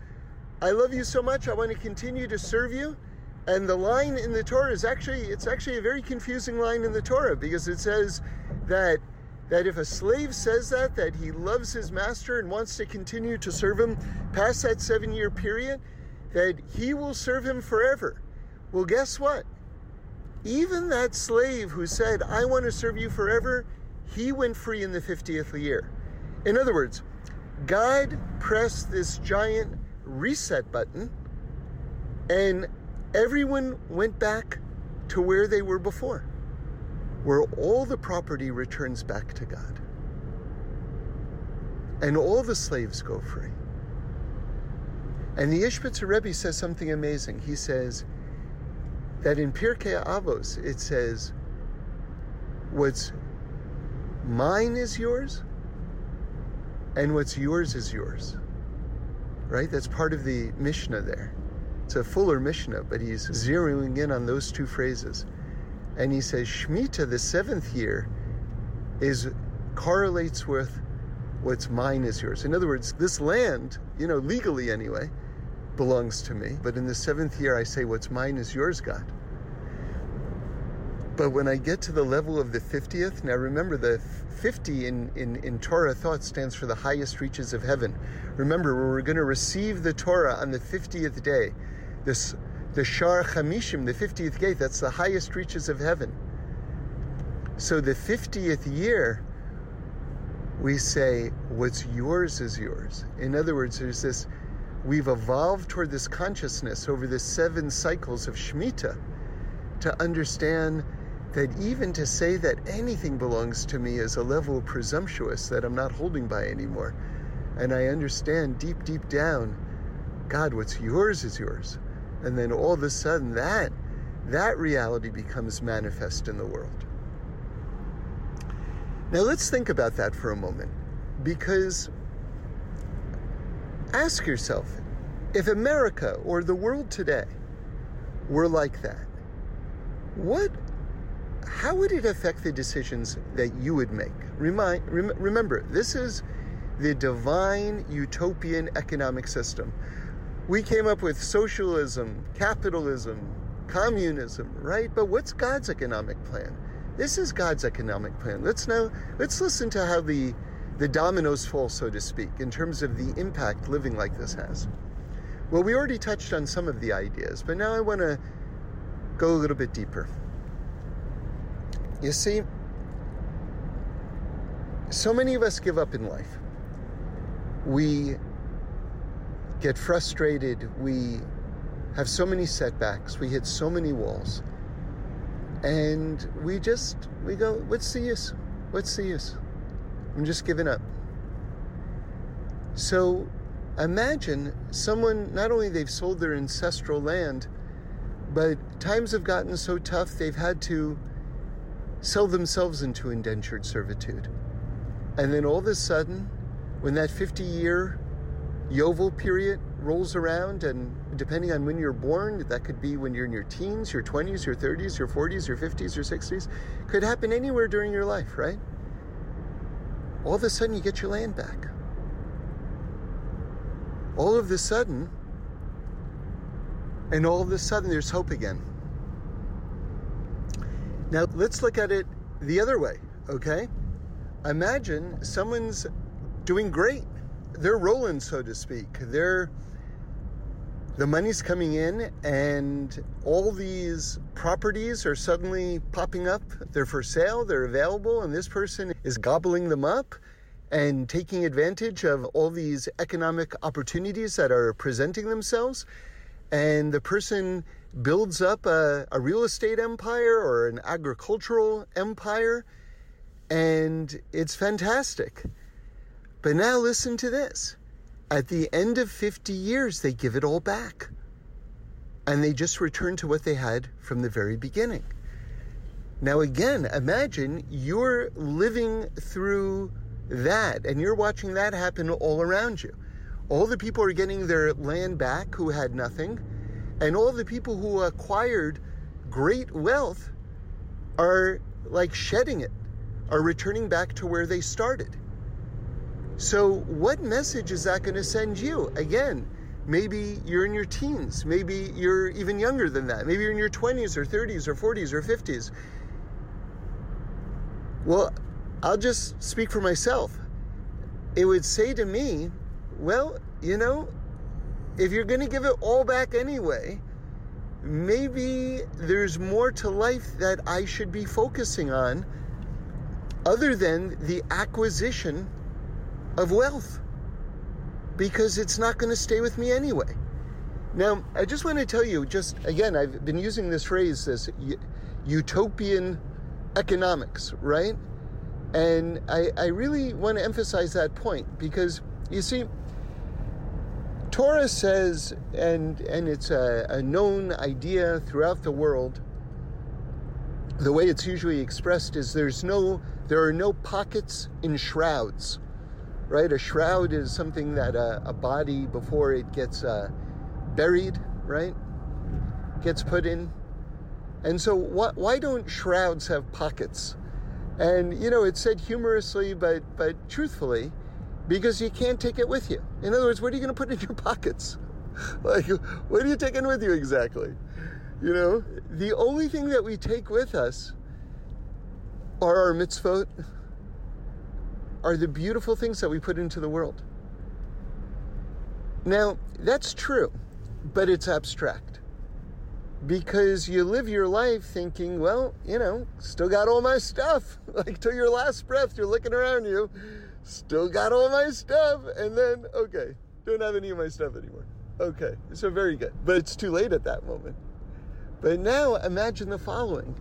I 0.61 0.71
love 0.71 0.93
you 0.93 1.03
so 1.03 1.21
much, 1.21 1.47
I 1.47 1.53
want 1.53 1.71
to 1.71 1.77
continue 1.77 2.27
to 2.27 2.39
serve 2.39 2.71
you. 2.71 2.95
And 3.45 3.67
the 3.67 3.75
line 3.75 4.17
in 4.17 4.31
the 4.31 4.43
Torah 4.43 4.71
is 4.71 4.85
actually 4.85 5.23
it's 5.23 5.47
actually 5.47 5.77
a 5.77 5.81
very 5.81 6.01
confusing 6.01 6.59
line 6.59 6.83
in 6.83 6.93
the 6.93 7.01
Torah 7.01 7.35
because 7.35 7.67
it 7.67 7.79
says 7.79 8.21
that 8.67 8.99
that 9.49 9.67
if 9.67 9.75
a 9.75 9.83
slave 9.83 10.33
says 10.33 10.69
that 10.69 10.95
that 10.95 11.13
he 11.15 11.31
loves 11.31 11.73
his 11.73 11.91
master 11.91 12.39
and 12.39 12.49
wants 12.49 12.77
to 12.77 12.85
continue 12.85 13.37
to 13.39 13.51
serve 13.51 13.81
him 13.81 13.97
past 14.31 14.61
that 14.61 14.77
7-year 14.77 15.29
period 15.29 15.81
that 16.33 16.59
he 16.75 16.93
will 16.93 17.13
serve 17.13 17.45
him 17.45 17.61
forever. 17.61 18.21
Well, 18.71 18.85
guess 18.85 19.19
what? 19.19 19.45
Even 20.43 20.89
that 20.89 21.15
slave 21.15 21.71
who 21.71 21.85
said, 21.85 22.21
"I 22.21 22.45
want 22.45 22.65
to 22.65 22.71
serve 22.71 22.97
you 22.97 23.09
forever," 23.09 23.65
he 24.05 24.31
went 24.31 24.57
free 24.57 24.83
in 24.83 24.91
the 24.91 25.01
50th 25.01 25.53
year. 25.57 25.89
In 26.45 26.57
other 26.57 26.73
words, 26.73 27.01
God 27.65 28.17
pressed 28.39 28.91
this 28.91 29.17
giant 29.19 29.79
reset 30.05 30.69
button 30.71 31.09
and 32.29 32.67
everyone 33.13 33.77
went 33.89 34.17
back 34.19 34.59
to 35.09 35.21
where 35.21 35.47
they 35.47 35.61
were 35.61 35.79
before, 35.79 36.25
where 37.23 37.43
all 37.57 37.85
the 37.85 37.97
property 37.97 38.51
returns 38.51 39.03
back 39.03 39.33
to 39.33 39.45
God. 39.45 39.79
And 42.01 42.17
all 42.17 42.43
the 42.43 42.55
slaves 42.55 43.01
go 43.01 43.19
free. 43.21 43.51
And 45.35 45.51
the 45.51 45.63
Ishbitzer 45.63 46.07
Rebbe 46.07 46.33
says 46.33 46.57
something 46.57 46.91
amazing. 46.91 47.39
He 47.39 47.55
says 47.55 48.05
that 49.21 49.39
in 49.39 49.51
Pirkei 49.51 50.03
Avos 50.05 50.63
it 50.63 50.79
says, 50.79 51.33
"What's 52.71 53.13
mine 54.27 54.75
is 54.75 54.99
yours, 54.99 55.43
and 56.95 57.13
what's 57.15 57.37
yours 57.37 57.73
is 57.73 57.91
yours." 57.91 58.37
Right? 59.47 59.69
That's 59.69 59.87
part 59.87 60.13
of 60.13 60.23
the 60.23 60.51
Mishnah 60.57 61.01
there. 61.01 61.33
It's 61.85 61.95
a 61.95 62.03
fuller 62.03 62.39
Mishnah, 62.39 62.83
but 62.83 63.01
he's 63.01 63.27
zeroing 63.29 63.97
in 63.97 64.11
on 64.11 64.25
those 64.25 64.51
two 64.51 64.65
phrases. 64.65 65.25
And 65.97 66.11
he 66.11 66.21
says, 66.21 66.47
Shemitah, 66.47 67.09
the 67.09 67.19
seventh 67.19 67.73
year, 67.75 68.07
is 68.99 69.29
correlates 69.75 70.47
with 70.47 70.79
what's 71.43 71.69
mine 71.69 72.03
is 72.03 72.21
yours. 72.21 72.45
In 72.45 72.55
other 72.55 72.67
words, 72.67 72.93
this 72.93 73.19
land, 73.19 73.77
you 73.99 74.07
know, 74.07 74.17
legally 74.17 74.71
anyway, 74.71 75.09
belongs 75.75 76.21
to 76.23 76.33
me. 76.33 76.57
But 76.61 76.77
in 76.77 76.85
the 76.85 76.95
seventh 76.95 77.39
year, 77.39 77.57
I 77.57 77.63
say, 77.63 77.85
what's 77.85 78.11
mine 78.11 78.37
is 78.37 78.53
yours, 78.53 78.81
God. 78.81 79.05
But 81.15 81.29
when 81.29 81.47
I 81.47 81.57
get 81.57 81.81
to 81.83 81.91
the 81.91 82.03
level 82.03 82.39
of 82.39 82.51
the 82.51 82.59
50th, 82.59 83.23
now 83.23 83.35
remember 83.35 83.77
the 83.77 84.01
50 84.41 84.87
in, 84.87 85.11
in, 85.15 85.35
in 85.37 85.59
Torah 85.59 85.93
thought 85.93 86.23
stands 86.23 86.55
for 86.55 86.65
the 86.65 86.75
highest 86.75 87.21
reaches 87.21 87.53
of 87.53 87.61
heaven. 87.61 87.97
Remember, 88.35 88.75
we're 88.75 89.01
going 89.01 89.17
to 89.17 89.23
receive 89.23 89.83
the 89.83 89.93
Torah 89.93 90.33
on 90.35 90.51
the 90.51 90.59
50th 90.59 91.21
day. 91.21 91.53
This 92.03 92.35
the 92.73 92.83
Shar 92.83 93.23
Chamishim, 93.23 93.85
the 93.85 93.93
50th 93.93 94.39
gate, 94.39 94.57
that's 94.57 94.79
the 94.79 94.89
highest 94.89 95.35
reaches 95.35 95.69
of 95.69 95.79
heaven. 95.79 96.11
So 97.57 97.79
the 97.79 97.93
50th 97.93 98.75
year, 98.75 99.23
we 100.59 100.77
say, 100.77 101.29
what's 101.49 101.85
yours 101.85 102.41
is 102.41 102.57
yours. 102.57 103.05
In 103.19 103.35
other 103.35 103.53
words, 103.53 103.77
there's 103.77 104.01
this, 104.01 104.25
we've 104.85 105.07
evolved 105.07 105.69
toward 105.69 105.89
this 105.89 106.07
consciousness 106.07 106.89
over 106.89 107.07
the 107.07 107.19
seven 107.19 107.69
cycles 107.69 108.27
of 108.27 108.35
Shemitah 108.35 108.97
to 109.79 110.01
understand 110.01 110.83
that 111.33 111.49
even 111.59 111.93
to 111.93 112.05
say 112.05 112.37
that 112.37 112.57
anything 112.67 113.17
belongs 113.17 113.65
to 113.65 113.79
me 113.79 113.97
is 113.97 114.17
a 114.17 114.23
level 114.23 114.61
presumptuous 114.61 115.49
that 115.49 115.63
I'm 115.65 115.75
not 115.75 115.91
holding 115.91 116.27
by 116.27 116.45
anymore. 116.45 116.93
And 117.57 117.73
I 117.73 117.87
understand 117.87 118.59
deep, 118.59 118.83
deep 118.83 119.07
down, 119.09 119.57
God, 120.27 120.53
what's 120.53 120.79
yours 120.79 121.23
is 121.23 121.39
yours. 121.39 121.79
And 122.23 122.37
then 122.37 122.51
all 122.51 122.73
of 122.73 122.83
a 122.83 122.89
sudden 122.89 123.33
that 123.35 123.71
that 124.27 124.57
reality 124.57 125.09
becomes 125.09 125.61
manifest 125.61 126.27
in 126.27 126.37
the 126.37 126.45
world. 126.45 126.85
Now 129.11 129.21
let's 129.21 129.49
think 129.49 129.69
about 129.69 129.95
that 129.97 130.15
for 130.15 130.31
a 130.31 130.35
moment. 130.35 130.71
Because 131.23 131.89
ask 133.93 134.25
yourself, 134.27 134.67
if 135.33 135.47
America 135.47 136.13
or 136.25 136.43
the 136.43 136.55
world 136.55 136.91
today 136.91 137.25
were 138.29 138.47
like 138.47 138.81
that, 138.81 139.07
what 140.15 140.51
how 141.47 141.75
would 141.75 141.91
it 141.91 142.05
affect 142.05 142.43
the 142.43 142.51
decisions 142.51 143.17
that 143.35 143.53
you 143.55 143.75
would 143.75 143.91
make? 143.91 144.11
Remind, 144.37 144.87
rem, 144.91 145.11
remember, 145.17 145.63
this 145.69 145.95
is 145.95 146.23
the 146.79 146.95
divine 146.95 147.85
utopian 147.89 148.69
economic 148.75 149.27
system. 149.27 149.73
we 150.47 150.63
came 150.63 150.87
up 150.87 151.01
with 151.01 151.21
socialism, 151.21 152.25
capitalism, 152.35 153.19
communism, 153.67 154.53
right? 154.61 154.93
But 154.93 155.07
what's 155.07 155.33
God's 155.33 155.69
economic 155.69 156.21
plan? 156.25 156.55
This 156.97 157.17
is 157.17 157.31
God's 157.31 157.65
economic 157.65 158.17
plan. 158.19 158.43
Let's 158.43 158.67
now 158.67 158.91
let's 159.19 159.41
listen 159.41 159.69
to 159.71 159.85
how 159.85 160.01
the 160.01 160.33
the 160.77 160.87
dominoes 160.87 161.45
fall, 161.45 161.69
so 161.69 161.89
to 161.89 162.01
speak, 162.01 162.29
in 162.39 162.49
terms 162.49 162.81
of 162.81 162.97
the 162.97 163.19
impact 163.19 163.69
living 163.69 163.95
like 163.95 164.17
this 164.17 164.33
has. 164.33 164.67
Well, 165.51 165.63
we 165.63 165.75
already 165.75 165.99
touched 165.99 166.33
on 166.33 166.47
some 166.47 166.67
of 166.67 166.81
the 166.81 166.91
ideas, 166.91 167.43
but 167.45 167.57
now 167.57 167.73
I 167.73 167.79
want 167.79 168.01
to 168.01 168.19
go 169.17 169.27
a 169.27 169.37
little 169.37 169.55
bit 169.55 169.73
deeper. 169.73 170.09
You 172.01 172.11
see, 172.11 172.41
so 174.89 175.13
many 175.13 175.35
of 175.35 175.43
us 175.43 175.59
give 175.59 175.77
up 175.77 175.93
in 175.93 176.07
life. 176.07 176.39
We 177.65 178.15
get 179.61 179.77
frustrated. 179.77 180.69
We 180.81 181.19
have 181.95 182.09
so 182.09 182.25
many 182.25 182.45
setbacks. 182.45 183.19
We 183.19 183.29
hit 183.29 183.45
so 183.45 183.69
many 183.69 183.93
walls. 183.93 184.43
And 185.63 186.27
we 186.43 186.59
just, 186.59 186.97
we 187.23 187.35
go, 187.35 187.59
what's 187.67 187.93
the 187.93 188.01
use? 188.01 188.33
What's 188.71 188.95
the 188.95 189.03
use? 189.03 189.35
I'm 190.15 190.25
just 190.25 190.45
giving 190.45 190.67
up. 190.67 190.81
So 192.75 193.27
imagine 193.77 194.53
someone, 194.71 195.33
not 195.33 195.51
only 195.51 195.69
they've 195.69 195.89
sold 195.89 196.19
their 196.19 196.35
ancestral 196.35 197.01
land, 197.01 197.47
but 198.33 198.57
times 198.79 199.11
have 199.11 199.23
gotten 199.23 199.55
so 199.57 199.77
tough 199.77 200.11
they've 200.11 200.35
had 200.35 200.61
to 200.63 200.97
sell 202.01 202.27
themselves 202.27 202.81
into 202.81 203.11
indentured 203.11 203.65
servitude. 203.65 204.27
And 205.17 205.33
then 205.33 205.45
all 205.45 205.59
of 205.59 205.67
a 205.67 205.75
sudden, 205.75 206.29
when 206.81 206.95
that 206.95 207.09
50 207.11 207.43
year 207.43 207.99
Yovel 208.71 209.15
period 209.15 209.59
rolls 209.79 210.15
around, 210.15 210.63
and 210.63 210.91
depending 211.15 211.51
on 211.51 211.65
when 211.65 211.77
you're 211.77 211.93
born, 211.93 212.45
that 212.49 212.63
could 212.63 212.81
be 212.81 212.97
when 212.97 213.13
you're 213.13 213.25
in 213.25 213.31
your 213.31 213.43
teens, 213.43 213.93
your 213.93 214.01
20s, 214.01 214.45
your 214.45 214.55
30s, 214.55 214.97
your 214.97 215.07
40s, 215.07 215.47
your 215.47 215.57
50s, 215.57 215.95
your 215.95 216.05
60s, 216.05 216.47
could 216.87 217.03
happen 217.03 217.31
anywhere 217.31 217.67
during 217.67 217.91
your 217.91 218.05
life, 218.05 218.37
right? 218.37 218.57
All 220.25 220.35
of 220.35 220.43
a 220.43 220.49
sudden, 220.49 220.75
you 220.75 220.81
get 220.81 221.01
your 221.01 221.11
land 221.11 221.35
back. 221.35 221.67
All 224.17 224.35
of 224.35 224.49
a 224.51 224.57
sudden, 224.57 225.09
and 227.11 227.25
all 227.25 227.41
of 227.41 227.51
a 227.51 227.57
sudden, 227.57 227.89
there's 227.89 228.09
hope 228.09 228.31
again. 228.31 228.61
Now, 231.11 231.25
let's 231.33 231.61
look 231.61 231.77
at 231.77 231.91
it 231.91 232.05
the 232.41 232.59
other 232.59 232.79
way, 232.79 232.99
okay? 233.29 233.67
Imagine 234.45 235.23
someone's 235.23 235.85
doing 236.45 236.71
great 236.71 237.03
they're 237.59 237.77
rolling, 237.77 238.19
so 238.19 238.41
to 238.41 238.55
speak. 238.55 238.87
They're 238.99 239.49
the 240.95 241.07
money's 241.07 241.41
coming 241.41 241.73
in, 241.73 242.11
and 242.23 243.03
all 243.25 243.51
these 243.51 244.19
properties 244.35 245.05
are 245.05 245.15
suddenly 245.15 245.79
popping 245.91 246.27
up. 246.27 246.43
They're 246.71 246.85
for 246.85 247.01
sale, 247.01 247.45
they're 247.45 247.65
available, 247.65 248.21
and 248.21 248.33
this 248.33 248.47
person 248.47 248.93
is 249.03 249.17
gobbling 249.17 249.69
them 249.69 249.83
up 249.83 250.13
and 250.71 251.09
taking 251.09 251.45
advantage 251.45 252.03
of 252.03 252.25
all 252.33 252.51
these 252.51 252.89
economic 252.99 253.53
opportunities 253.63 254.35
that 254.35 254.51
are 254.51 254.73
presenting 254.73 255.29
themselves. 255.29 255.85
And 256.51 256.93
the 256.93 257.01
person 257.01 257.63
builds 258.01 258.41
up 258.41 258.65
a, 258.67 259.07
a 259.11 259.19
real 259.19 259.43
estate 259.43 259.79
empire 259.79 260.37
or 260.37 260.67
an 260.67 260.79
agricultural 260.83 261.87
empire, 261.95 262.65
and 263.49 264.19
it's 264.31 264.53
fantastic. 264.53 265.43
But 266.43 266.55
now 266.55 266.77
listen 266.77 267.17
to 267.17 267.31
this. 267.31 267.77
At 268.33 268.47
the 268.47 268.67
end 268.73 268.97
of 268.97 269.11
50 269.11 269.53
years, 269.53 270.01
they 270.01 270.11
give 270.11 270.35
it 270.35 270.43
all 270.43 270.59
back. 270.59 271.09
And 272.25 272.43
they 272.43 272.51
just 272.51 272.81
return 272.81 273.15
to 273.17 273.27
what 273.27 273.43
they 273.43 273.53
had 273.53 273.89
from 273.99 274.21
the 274.21 274.29
very 274.29 274.57
beginning. 274.57 275.03
Now, 276.19 276.39
again, 276.39 276.85
imagine 276.85 277.63
you're 277.69 278.31
living 278.31 279.05
through 279.21 279.91
that 280.29 280.83
and 280.87 280.99
you're 280.99 281.13
watching 281.13 281.53
that 281.53 281.75
happen 281.75 282.09
all 282.09 282.41
around 282.41 282.81
you. 282.81 282.97
All 283.49 283.67
the 283.67 283.77
people 283.77 284.03
are 284.03 284.13
getting 284.13 284.47
their 284.47 284.73
land 284.73 285.19
back 285.19 285.53
who 285.53 285.69
had 285.69 285.93
nothing, 285.93 286.39
and 287.01 287.15
all 287.15 287.31
the 287.33 287.45
people 287.45 287.77
who 287.77 288.01
acquired 288.01 288.79
great 289.29 289.69
wealth 289.69 290.31
are 291.19 291.59
like 291.85 292.15
shedding 292.15 292.61
it, 292.61 292.71
are 293.29 293.43
returning 293.43 293.89
back 293.89 294.13
to 294.13 294.25
where 294.25 294.47
they 294.47 294.61
started. 294.61 295.15
So, 296.37 296.79
what 296.87 297.21
message 297.21 297.71
is 297.71 297.83
that 297.83 298.01
going 298.01 298.15
to 298.15 298.23
send 298.23 298.57
you? 298.57 298.91
Again, 298.95 299.47
maybe 299.85 300.39
you're 300.45 300.65
in 300.65 300.73
your 300.73 300.85
teens, 300.85 301.45
maybe 301.45 301.91
you're 301.95 302.29
even 302.29 302.59
younger 302.59 302.89
than 302.89 303.05
that, 303.07 303.27
maybe 303.27 303.43
you're 303.43 303.51
in 303.51 303.57
your 303.57 303.69
20s 303.69 304.17
or 304.17 304.25
30s 304.25 304.67
or 304.67 304.73
40s 304.73 305.13
or 305.13 305.21
50s. 305.21 305.71
Well, 308.05 308.33
I'll 308.81 308.97
just 308.97 309.41
speak 309.41 309.71
for 309.71 309.79
myself. 309.79 310.37
It 311.35 311.45
would 311.45 311.63
say 311.63 311.93
to 311.93 312.05
me, 312.05 312.51
well, 312.99 313.37
you 313.61 313.77
know, 313.77 314.07
if 314.97 315.11
you're 315.11 315.25
going 315.25 315.39
to 315.39 315.47
give 315.47 315.65
it 315.65 315.75
all 315.81 316.03
back 316.03 316.33
anyway, 316.33 316.99
maybe 317.83 318.81
there's 318.95 319.37
more 319.37 319.71
to 319.71 319.89
life 319.89 320.25
that 320.39 320.59
I 320.67 320.85
should 320.85 321.11
be 321.11 321.25
focusing 321.25 321.91
on 321.91 322.25
other 323.45 323.75
than 323.75 324.17
the 324.25 324.41
acquisition 324.51 325.47
of 326.37 326.51
wealth 326.51 326.99
because 328.17 328.57
it's 328.57 328.77
not 328.77 328.97
going 328.97 329.09
to 329.09 329.15
stay 329.15 329.41
with 329.41 329.57
me 329.57 329.71
anyway. 329.71 330.15
Now, 330.95 331.23
I 331.35 331.45
just 331.45 331.65
want 331.65 331.79
to 331.79 331.85
tell 331.85 332.03
you, 332.03 332.25
just 332.25 332.55
again, 332.65 332.95
I've 332.95 333.25
been 333.25 333.37
using 333.37 333.69
this 333.69 333.83
phrase, 333.83 334.25
this 334.25 334.49
utopian 335.25 336.19
economics, 336.75 337.53
right? 337.61 337.95
And 338.73 339.19
I, 339.27 339.49
I 339.57 339.65
really 339.67 340.13
want 340.13 340.37
to 340.37 340.43
emphasize 340.43 340.93
that 340.93 341.15
point 341.15 341.47
because 341.57 342.01
you 342.29 342.41
see, 342.41 342.65
Torah 344.29 344.67
says, 344.67 345.33
and, 345.53 345.99
and 346.01 346.27
it's 346.27 346.51
a, 346.51 346.85
a 346.89 347.01
known 347.01 347.53
idea 347.53 348.19
throughout 348.21 348.63
the 348.63 348.71
world, 348.71 349.21
the 350.79 350.91
way 350.91 351.05
it's 351.05 351.25
usually 351.25 351.59
expressed 351.59 352.15
is 352.15 352.33
there's 352.33 352.63
no, 352.63 353.01
there 353.27 353.43
are 353.43 353.53
no 353.53 353.73
pockets 353.73 354.49
in 354.63 354.75
shrouds 354.75 355.59
right? 356.33 356.51
A 356.51 356.57
shroud 356.57 357.13
is 357.13 357.31
something 357.31 357.75
that 357.75 357.95
a, 357.95 358.19
a 358.25 358.33
body, 358.33 358.87
before 358.87 359.33
it 359.33 359.53
gets 359.53 359.83
uh, 359.83 360.09
buried, 360.75 361.19
right, 361.45 361.75
gets 362.83 363.03
put 363.03 363.27
in. 363.27 363.51
And 364.43 364.59
so, 364.59 364.75
wh- 364.75 365.15
why 365.15 365.37
don't 365.37 365.69
shrouds 365.69 366.27
have 366.29 366.51
pockets? 366.51 367.15
And 367.77 368.19
you 368.21 368.31
know, 368.31 368.45
it's 368.45 368.59
said 368.59 368.81
humorously, 368.81 369.53
but 369.53 369.83
but 369.95 370.27
truthfully, 370.27 370.91
because 371.47 371.79
you 371.79 371.91
can't 371.91 372.19
take 372.19 372.39
it 372.39 372.49
with 372.49 372.71
you. 372.71 372.83
In 373.03 373.13
other 373.13 373.25
words, 373.25 373.39
what 373.39 373.53
are 373.53 373.55
you 373.55 373.61
going 373.61 373.73
to 373.73 373.79
put 373.79 373.91
in 373.91 373.99
your 373.99 374.15
pockets? 374.15 374.79
like, 375.43 375.67
what 376.09 376.23
are 376.23 376.27
you 376.27 376.35
taking 376.35 376.65
with 376.65 376.81
you 376.81 376.93
exactly? 376.93 377.53
You 378.23 378.33
know, 378.33 378.63
the 378.89 379.15
only 379.15 379.49
thing 379.49 379.69
that 379.69 379.83
we 379.83 379.97
take 379.97 380.31
with 380.31 380.55
us 380.55 380.93
are 382.41 382.55
our 382.55 382.73
mitzvot 382.73 383.27
are 385.03 385.17
the 385.17 385.27
beautiful 385.27 385.75
things 385.75 385.99
that 386.01 386.09
we 386.09 386.19
put 386.19 386.37
into 386.37 386.59
the 386.59 386.69
world. 386.69 387.01
Now, 389.05 389.37
that's 389.59 389.93
true, 389.93 390.31
but 390.93 391.09
it's 391.09 391.27
abstract. 391.27 391.99
Because 393.05 393.67
you 393.67 393.83
live 393.83 394.07
your 394.07 394.27
life 394.27 394.63
thinking, 394.63 395.19
well, 395.19 395.53
you 395.65 395.77
know, 395.77 396.07
still 396.19 396.47
got 396.47 396.69
all 396.69 396.81
my 396.81 396.97
stuff. 396.97 397.57
Like 397.73 397.99
till 397.99 398.13
your 398.13 398.29
last 398.29 398.67
breath, 398.67 398.95
you're 398.95 399.07
looking 399.07 399.33
around 399.33 399.65
you, 399.65 399.89
still 400.43 400.87
got 400.87 401.11
all 401.11 401.27
my 401.29 401.49
stuff. 401.49 402.01
And 402.15 402.37
then, 402.37 402.65
okay, 402.75 403.15
don't 403.45 403.61
have 403.61 403.75
any 403.75 403.89
of 403.89 403.97
my 403.97 404.07
stuff 404.07 404.35
anymore. 404.35 404.65
Okay, 404.99 405.33
so 405.53 405.71
very 405.71 405.95
good. 405.95 406.13
But 406.23 406.37
it's 406.37 406.55
too 406.55 406.69
late 406.69 406.93
at 406.93 407.03
that 407.05 407.25
moment. 407.25 407.55
But 408.41 408.59
now 408.59 408.95
imagine 408.95 409.49
the 409.49 409.57
following 409.57 410.15